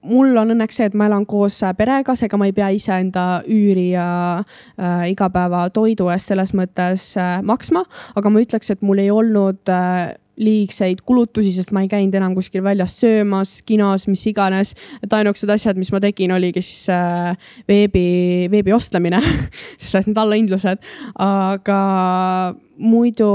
mul 0.03 0.37
on 0.37 0.55
õnneks 0.55 0.79
see, 0.79 0.89
et 0.91 0.97
ma 0.99 1.07
elan 1.09 1.27
koos 1.29 1.61
perega, 1.79 2.17
seega 2.19 2.39
ma 2.41 2.49
ei 2.49 2.55
pea 2.57 2.71
iseenda 2.75 3.27
üüri 3.47 3.93
ja 3.93 4.07
äh, 4.41 5.07
igapäevatoidu 5.13 6.09
eest 6.13 6.33
selles 6.33 6.55
mõttes 6.59 7.13
äh, 7.21 7.39
maksma, 7.47 7.85
aga 8.19 8.33
ma 8.33 8.43
ütleks, 8.43 8.73
et 8.75 8.83
mul 8.83 9.03
ei 9.03 9.13
olnud 9.15 9.73
äh, 9.73 10.15
liigseid 10.41 11.03
kulutusi, 11.07 11.53
sest 11.53 11.73
ma 11.75 11.83
ei 11.85 11.91
käinud 11.93 12.15
enam 12.17 12.37
kuskil 12.37 12.63
väljas 12.65 12.95
söömas, 13.03 13.59
kinos, 13.69 14.07
mis 14.09 14.25
iganes. 14.31 14.75
et 15.03 15.13
ainukesed 15.13 15.51
asjad, 15.53 15.81
mis 15.81 15.93
ma 15.93 16.01
tegin, 16.01 16.33
oligi 16.33 16.63
siis 16.65 16.89
äh, 16.93 17.37
veebi, 17.69 18.49
veebi 18.53 18.73
ostlemine 18.73 19.21
sest 19.79 20.09
need 20.09 20.19
allahindlused, 20.19 20.81
aga 21.21 21.83
muidu 22.79 23.29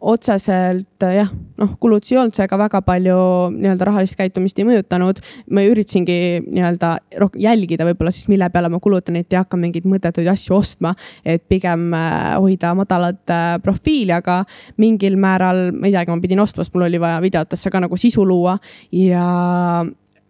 otseselt 0.00 1.04
jah, 1.04 1.28
noh, 1.60 1.72
kulutusi 1.80 2.14
ei 2.14 2.20
olnud, 2.22 2.34
seega 2.36 2.56
väga 2.60 2.80
palju 2.84 3.16
nii-öelda 3.52 3.88
rahalist 3.88 4.16
käitumist 4.16 4.58
ei 4.58 4.66
mõjutanud. 4.68 5.20
ma 5.52 5.64
üritasingi 5.68 6.16
nii-öelda 6.46 6.92
rohkem 7.20 7.42
jälgida 7.44 7.84
võib-olla 7.88 8.12
siis, 8.14 8.28
mille 8.32 8.48
peale 8.50 8.70
ma 8.72 8.80
kulutan, 8.80 9.18
et 9.20 9.32
ei 9.32 9.40
hakka 9.40 9.60
mingeid 9.60 9.88
mõttetuid 9.88 10.30
asju 10.32 10.56
ostma. 10.56 10.94
et 11.24 11.44
pigem 11.48 11.92
äh, 11.94 12.36
hoida 12.40 12.72
madalat 12.74 13.30
äh, 13.30 13.58
profiili, 13.62 14.12
aga 14.16 14.44
mingil 14.80 15.16
määral, 15.20 15.70
ma 15.72 15.86
ei 15.88 15.92
teagi, 15.92 16.10
ma 16.10 16.24
pidin 16.24 16.40
ostma, 16.40 16.64
sest 16.64 16.74
mul 16.74 16.88
oli 16.88 17.00
vaja 17.00 17.20
videotesse 17.20 17.70
ka 17.70 17.80
nagu 17.80 17.96
sisu 17.96 18.24
luua 18.24 18.56
ja 18.92 19.84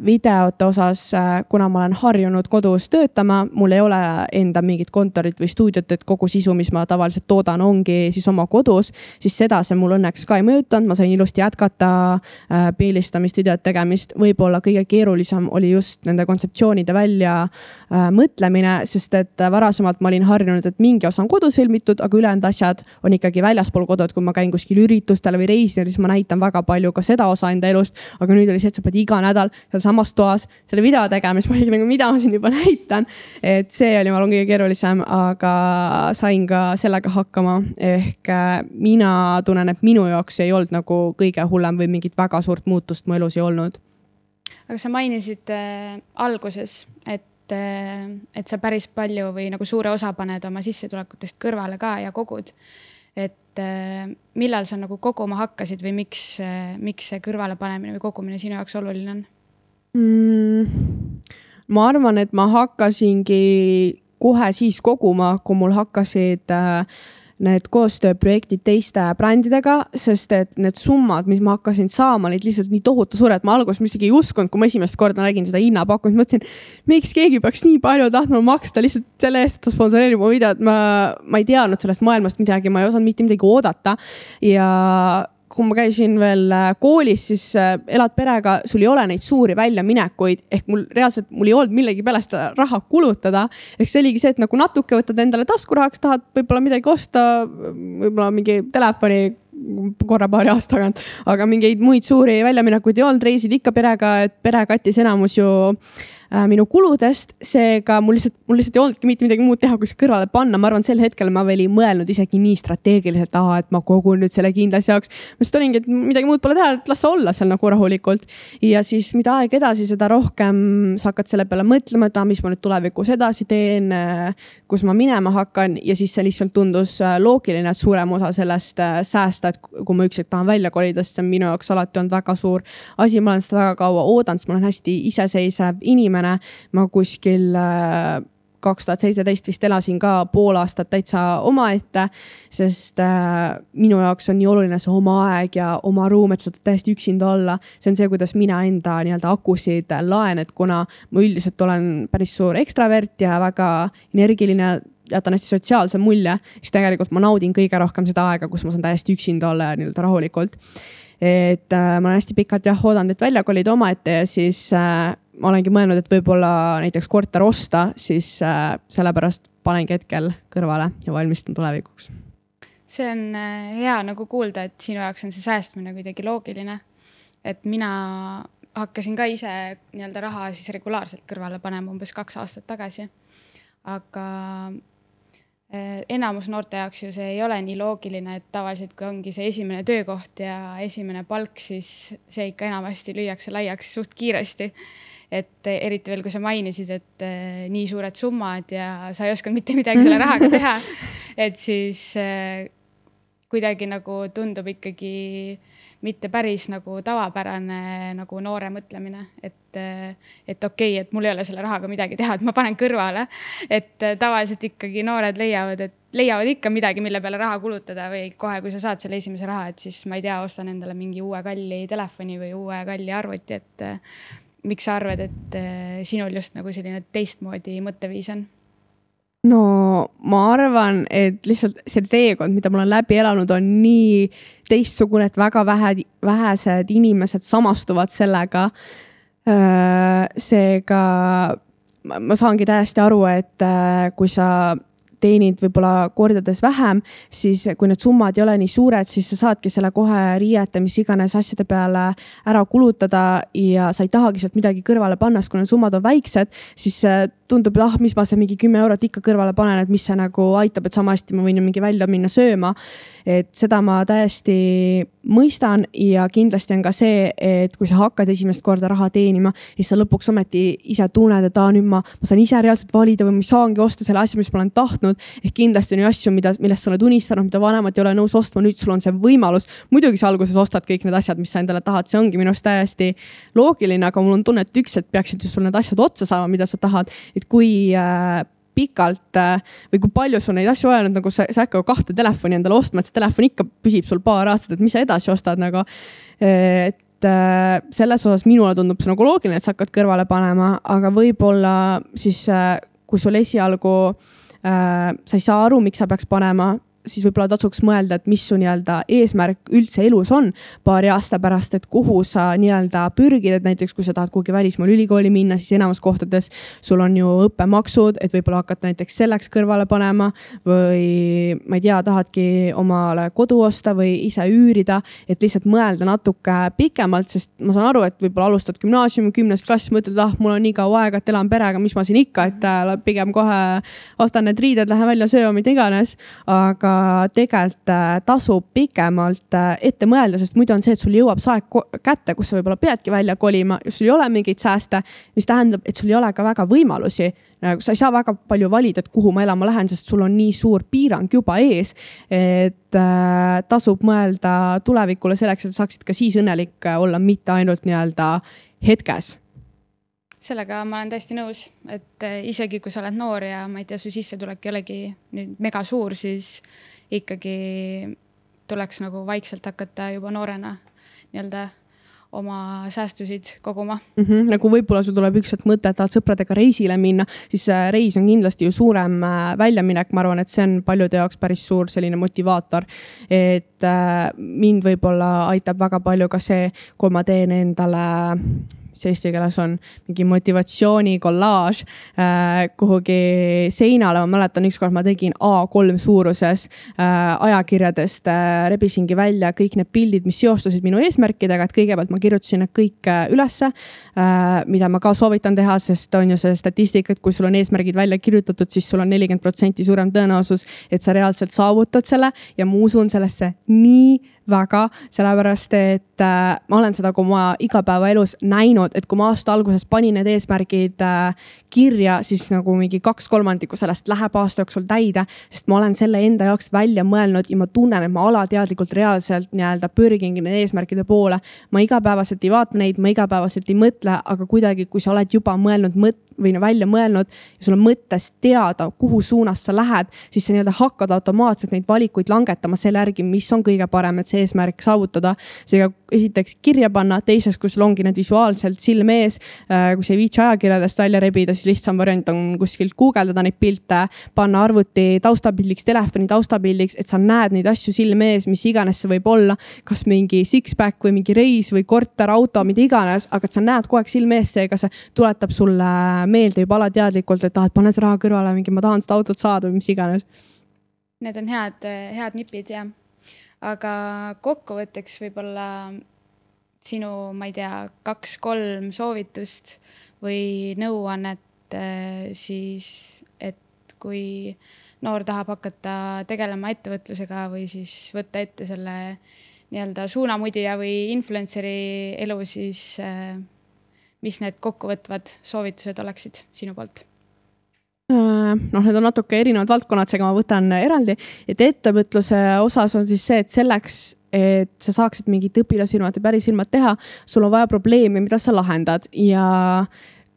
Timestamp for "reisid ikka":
103.26-103.74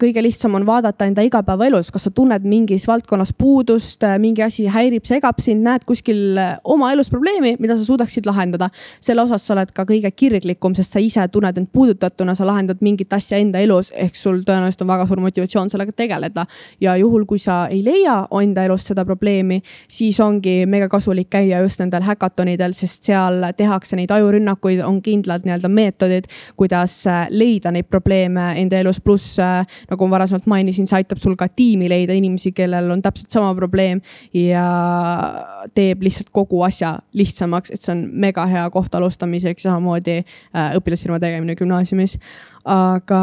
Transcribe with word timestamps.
kõige 0.02 0.24
lihtsam 0.24 0.56
on 0.58 0.66
vaadata 0.66 1.06
enda 1.08 1.24
igapäevaelus, 1.26 1.92
kas 1.94 2.08
sa 2.08 2.12
tunned 2.12 2.46
mingis 2.48 2.86
valdkonnas 2.90 3.34
puudust, 3.38 4.02
mingi 4.20 4.44
asi 4.44 4.66
häirib, 4.72 5.06
segab 5.08 5.40
sind, 5.44 5.64
näed 5.66 5.86
kuskil 5.88 6.40
oma 6.64 6.92
elus 6.94 7.12
probleemi, 7.14 7.56
mida 7.62 7.78
sa 7.78 7.86
suudaksid 7.86 8.26
lahendada. 8.26 8.70
selle 9.02 9.22
osas 9.22 9.46
sa 9.48 9.54
oled 9.54 9.72
ka 9.72 9.86
kõige 9.86 10.12
kirglikum, 10.12 10.76
sest 10.76 10.96
sa 10.96 11.00
ise 11.00 11.28
tunned 11.32 11.58
end 11.58 11.70
puudutatuna, 11.74 12.36
sa 12.36 12.46
lahendad 12.48 12.82
mingit 12.82 13.14
asja 13.14 13.38
enda 13.38 13.60
elus, 13.60 13.92
ehk 13.96 14.16
sul 14.16 14.42
tõenäoliselt 14.48 14.82
on 14.82 14.88
väga 14.88 15.08
suur 15.08 15.22
motivatsioon 15.22 15.70
sellega 15.70 15.92
tegeleda. 15.92 16.46
ja 16.82 16.96
juhul, 16.98 17.26
kui 17.26 17.40
sa 17.40 17.68
ei 17.68 17.84
leia 17.84 18.28
enda 18.42 18.66
elus 18.66 18.88
seda 18.88 19.06
probleemi, 19.06 19.62
siis 19.88 20.20
ongi 20.20 20.66
mega 20.66 20.90
kasulik 20.90 21.30
käia 21.30 21.62
just 21.62 21.80
nendel 21.80 22.04
häkatonidel, 22.04 22.74
sest 22.74 23.04
seal 23.04 23.54
tehakse 23.58 23.96
neid 23.96 24.12
ajurünnakuid, 24.12 24.82
on 24.84 25.02
kindlad 25.02 25.46
nii-öelda 25.46 25.70
meetodid, 25.70 26.28
kuidas 26.56 27.04
leida 27.30 27.72
neid 27.72 27.88
probleeme 27.90 28.54
enda 28.60 28.80
elus, 28.80 29.00
pluss 29.00 29.40
nagu 29.90 30.08
ma 30.08 30.18
varasemalt 30.18 30.48
mainisin, 30.52 30.88
see 30.90 31.00
aitab 31.02 31.22
sul 31.22 31.36
ka 31.40 31.48
tiimi 31.52 31.90
leida 31.92 32.16
inimesi, 32.18 32.54
kellel 32.56 32.92
on 32.94 33.02
täpselt 33.04 33.34
sama 33.34 33.54
probleem 33.58 34.02
ja 34.38 34.66
teeb 35.76 36.04
lihtsalt 36.06 36.32
kogu 36.36 36.64
asja 36.68 36.98
lihtsamaks, 37.18 37.74
et 37.74 37.82
see 37.82 37.94
on 37.96 38.06
mega 38.26 38.46
hea 38.50 38.66
koht 38.74 38.96
alustamiseks, 38.96 39.66
samamoodi 39.68 40.20
äh, 40.22 40.74
õpilasfirma 40.80 41.22
tegemine 41.24 41.58
gümnaasiumis. 41.60 42.18
aga 42.64 43.22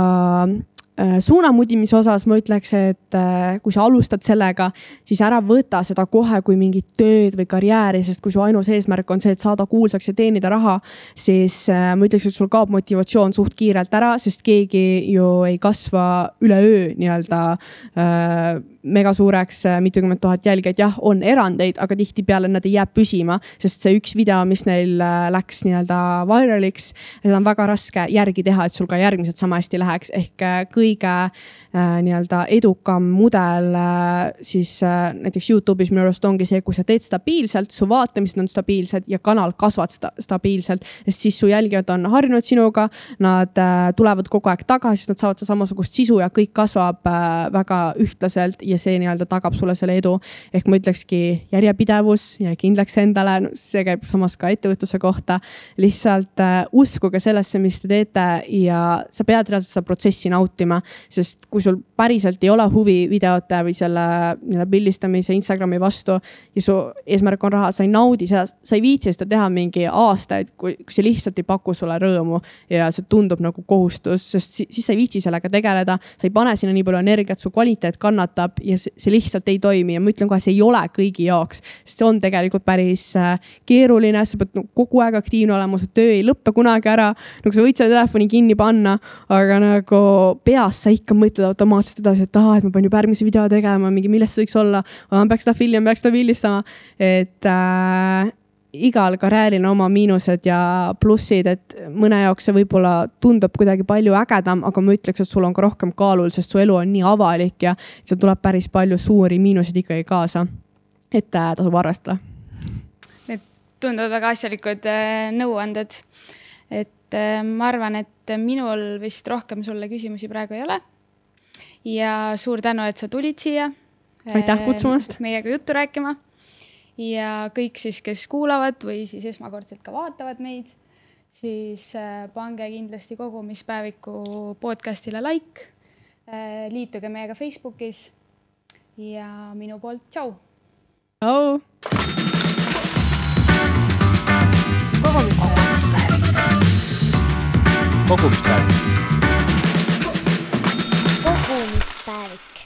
suunamudimise 1.20 1.96
osas 1.96 2.26
ma 2.28 2.36
ütleks, 2.40 2.72
et 2.76 3.16
äh, 3.16 3.58
kui 3.64 3.72
sa 3.72 3.84
alustad 3.86 4.24
sellega, 4.26 4.70
siis 5.08 5.20
ära 5.24 5.40
võta 5.44 5.82
seda 5.86 6.04
kohe 6.10 6.42
kui 6.44 6.58
mingit 6.60 6.90
tööd 7.00 7.36
või 7.38 7.46
karjääri, 7.48 8.02
sest 8.04 8.20
kui 8.24 8.34
su 8.34 8.42
ainus 8.44 8.68
eesmärk 8.68 9.10
on 9.10 9.22
see, 9.22 9.32
et 9.36 9.42
saada 9.42 9.66
kuulsaks 9.70 10.10
ja 10.10 10.16
teenida 10.16 10.50
raha, 10.52 10.78
siis 11.18 11.62
äh, 11.72 11.92
ma 11.96 12.08
ütleks, 12.08 12.28
et 12.28 12.36
sul 12.36 12.50
kaob 12.52 12.72
motivatsioon 12.74 13.32
suht 13.36 13.56
kiirelt 13.58 13.94
ära, 13.96 14.16
sest 14.20 14.44
keegi 14.46 14.84
ju 15.14 15.30
ei 15.48 15.56
kasva 15.62 16.04
üleöö 16.44 16.90
nii-öelda 16.98 17.40
äh, 17.54 18.60
mega 18.82 19.12
suureks, 19.16 19.62
mitukümmend 19.84 20.20
tuhat 20.22 20.46
jälgijat, 20.46 20.78
jah, 20.80 20.98
on 21.04 21.22
erandeid, 21.22 21.80
aga 21.82 21.96
tihtipeale 21.96 22.48
nad 22.48 22.64
ei 22.64 22.76
jää 22.78 22.86
püsima, 22.86 23.38
sest 23.60 23.84
see 23.84 23.98
üks 23.98 24.14
video, 24.16 24.40
mis 24.48 24.64
neil 24.68 24.96
läks 25.34 25.64
nii-öelda 25.66 26.00
viraliks, 26.30 26.92
seda 27.22 27.36
on 27.36 27.46
väga 27.46 27.66
raske 27.70 28.06
järgi 28.12 28.44
teha, 28.46 28.66
et 28.66 28.76
sul 28.76 28.88
ka 28.90 29.00
järgmised 29.00 29.40
sama 29.40 29.60
hästi 29.60 29.80
läheks, 29.82 30.14
ehk 30.16 30.46
kõik 30.72 30.80
kõige 30.80 31.12
äh, 31.28 31.50
nii-öelda 31.72 32.44
edukam 32.50 33.04
mudel 33.14 33.74
äh, 33.74 34.32
siis 34.42 34.82
äh, 34.82 35.12
näiteks 35.14 35.50
Youtube'is 35.50 35.92
minu 35.92 36.02
arust 36.02 36.24
ongi 36.24 36.46
see, 36.48 36.62
kui 36.66 36.74
sa 36.74 36.84
teed 36.86 37.04
stabiilselt, 37.06 37.70
su 37.74 37.86
vaatamised 37.88 38.40
on 38.42 38.48
stabiilsed 38.50 39.06
ja 39.10 39.20
kanal 39.22 39.54
kasvab 39.58 39.92
sta 39.94 40.10
stabiilselt, 40.20 40.86
sest 41.06 41.26
siis 41.26 41.38
su 41.40 41.50
jälgijad 41.50 41.90
on 41.94 42.08
harjunud 42.10 42.46
sinuga, 42.46 42.88
nad 43.22 43.58
tulevad 43.96 44.28
kogu 44.30 44.50
aeg 44.50 44.64
tagasi, 44.66 45.06
nad 45.10 45.20
saavad 45.20 45.44
samasugust 45.46 45.94
sisu 45.94 46.18
ja 46.20 46.30
kõik 46.34 46.52
kasvab 46.56 47.06
väga 47.54 47.80
ühtlaselt 48.02 48.64
ja 48.66 48.78
see 48.80 48.98
nii-öelda 49.02 49.26
tagab 49.30 49.54
sulle 49.58 49.74
selle 49.78 49.96
edu. 50.00 50.16
ehk 50.54 50.66
ma 50.68 50.78
ütlekski 50.80 51.22
järjepidevus 51.52 52.40
ja 52.42 52.54
kindlaks 52.58 52.98
endale 53.02 53.36
no,, 53.46 53.52
see 53.54 53.84
käib 53.86 54.04
samas 54.08 54.36
ka 54.36 54.50
ettevõtluse 54.50 54.98
kohta. 54.98 55.40
lihtsalt 55.78 56.44
uskuge 56.72 57.20
sellesse, 57.20 57.58
mis 57.58 57.80
te 57.80 57.88
teete 57.88 58.28
ja 58.62 59.04
sa 59.10 59.24
pead 59.24 59.48
reaalselt 59.48 59.72
seda 59.72 59.86
protsessi 59.86 60.30
nautima 60.30 60.80
sest 61.10 61.46
kui 61.50 61.59
sul 61.64 61.78
päriselt 61.96 62.42
ei 62.44 62.50
ole 62.50 62.64
huvi 62.72 62.96
videote 63.10 63.60
või 63.66 63.74
selle 63.76 64.04
nii-öelda 64.40 64.66
pildistamise 64.70 65.34
Instagrami 65.34 65.80
vastu 65.80 66.16
ja 66.56 66.62
su 66.64 66.76
eesmärk 67.06 67.44
on 67.44 67.52
raha, 67.52 67.72
sa 67.74 67.84
ei 67.84 67.90
naudi 67.92 68.28
seda, 68.30 68.46
sa 68.46 68.76
ei 68.76 68.82
viitsi 68.84 69.12
seda 69.14 69.28
teha 69.30 69.48
mingi 69.52 69.86
aastaid, 69.86 70.52
kui 70.60 70.76
see 70.88 71.04
lihtsalt 71.06 71.38
ei 71.40 71.46
paku 71.46 71.74
sulle 71.76 71.98
rõõmu 72.00 72.40
ja 72.72 72.90
see 72.94 73.06
tundub 73.10 73.42
nagu 73.44 73.64
kohustus, 73.66 74.24
sest 74.34 74.60
siis 74.62 74.86
sa 74.86 74.94
ei 74.94 75.00
viitsi 75.02 75.22
sellega 75.24 75.50
tegeleda. 75.52 75.98
sa 76.00 76.28
ei 76.28 76.34
pane 76.34 76.56
sinna 76.56 76.74
nii 76.76 76.84
palju 76.86 77.00
energiat, 77.00 77.40
su 77.40 77.50
kvaliteet 77.50 77.98
kannatab 78.00 78.60
ja 78.64 78.78
see 78.80 79.12
lihtsalt 79.12 79.48
ei 79.48 79.58
toimi 79.58 79.96
ja 79.96 80.00
ma 80.00 80.12
ütlen 80.12 80.28
kohe, 80.30 80.40
see 80.40 80.54
ei 80.54 80.62
ole 80.62 80.82
kõigi 80.96 81.28
jaoks, 81.28 81.62
sest 81.84 82.00
see 82.00 82.08
on 82.08 82.20
tegelikult 82.22 82.64
päris 82.64 83.10
äh, 83.18 83.36
keeruline, 83.68 84.24
sa 84.26 84.40
pead 84.40 84.64
kogu 84.76 85.02
aeg 85.04 85.18
aktiivne 85.20 85.56
olema, 85.56 85.78
su 85.80 85.90
töö 85.94 86.14
ei 86.14 86.24
lõppe 86.26 86.54
kunagi 86.56 86.90
ära. 86.92 87.10
nagu 87.44 87.54
sa 87.54 87.64
võid 87.64 87.80
selle 87.80 87.94
telefoni 87.94 88.28
kinni 88.30 88.56
panna, 88.58 88.96
aga 89.28 89.60
nagu 89.62 90.02
peas 90.44 90.84
sa 90.84 90.92
ikka 90.94 91.16
mõtled 91.16 91.49
automaatselt 91.50 92.02
edasi, 92.02 92.26
et 92.28 92.40
aa, 92.40 92.56
et 92.58 92.66
ma 92.66 92.74
pean 92.74 92.88
juba 92.88 93.02
järgmise 93.02 93.26
video 93.26 93.46
tegema, 93.52 93.92
mingi 93.92 94.10
millest 94.12 94.36
see 94.36 94.44
võiks 94.44 94.58
olla. 94.60 94.84
ma 95.10 95.24
peaks 95.30 95.46
seda 95.46 95.56
filmima, 95.58 95.90
peaks 95.90 96.04
seda 96.04 96.14
pildistama, 96.14 96.62
et 96.98 97.50
äh, 97.50 98.30
igal 98.72 99.16
karjääril 99.18 99.64
on 99.64 99.70
oma 99.72 99.88
miinused 99.88 100.46
ja 100.46 100.60
plussid, 101.00 101.46
et 101.50 101.76
mõne 101.90 102.22
jaoks 102.22 102.46
see 102.46 102.54
võib-olla 102.60 102.94
tundub 103.22 103.54
kuidagi 103.58 103.84
palju 103.86 104.14
ägedam, 104.18 104.64
aga 104.66 104.84
ma 104.84 104.94
ütleks, 104.94 105.22
et 105.22 105.28
sul 105.28 105.46
on 105.46 105.54
ka 105.56 105.64
rohkem 105.64 105.92
kaalul, 105.96 106.30
sest 106.34 106.52
su 106.52 106.60
elu 106.62 106.76
on 106.82 106.92
nii 106.92 107.04
avalik 107.06 107.66
ja 107.66 107.74
seal 108.04 108.20
tuleb 108.20 108.42
päris 108.42 108.70
palju 108.72 108.98
suuri 108.98 109.40
miinuseid 109.42 109.82
ikkagi 109.82 110.04
kaasa. 110.08 110.46
et 111.12 111.34
äh, 111.34 111.54
tasub 111.58 111.74
arvestada. 111.74 112.18
Need 113.28 113.42
tunduvad 113.82 114.12
väga 114.14 114.30
asjalikud 114.36 114.86
äh, 114.86 115.32
nõuanded. 115.34 115.98
et 116.70 117.14
äh, 117.14 117.42
ma 117.42 117.68
arvan, 117.72 117.96
et 117.96 118.36
minul 118.38 119.00
vist 119.02 119.26
rohkem 119.26 119.64
sulle 119.66 119.88
küsimusi 119.88 120.28
praegu 120.28 120.54
ei 120.54 120.62
ole. 120.62 120.80
Ja 121.84 122.32
suur 122.36 122.60
tänu, 122.60 122.84
et 122.88 122.96
sa 122.96 123.08
tulid 123.08 123.38
siia. 123.38 123.70
aitäh 124.34 124.64
kutsumast. 124.64 125.20
meiega 125.20 125.48
juttu 125.48 125.72
rääkima 125.72 126.16
ja 127.00 127.48
kõik 127.54 127.80
siis, 127.80 128.02
kes 128.04 128.26
kuulavad 128.28 128.82
või 128.84 129.06
siis 129.08 129.24
esmakordselt 129.32 129.82
ka 129.84 129.92
vaatavad 129.94 130.40
meid, 130.44 130.68
siis 131.32 131.90
äh, 131.96 132.26
pange 132.34 132.68
kindlasti 132.70 133.16
kogumispäeviku 133.16 134.56
podcast'ile 134.60 135.22
like. 135.24 135.70
Äh, 136.30 136.68
liituge 136.70 137.08
meiega 137.08 137.34
Facebookis 137.34 138.10
ja 138.96 139.54
minu 139.54 139.80
poolt 139.80 140.02
tšau. 140.10 140.34
tšau. 141.20 141.60
kogumispäevik. 145.00 146.28
kogumispäevik 148.08 149.19
park. 152.10 152.59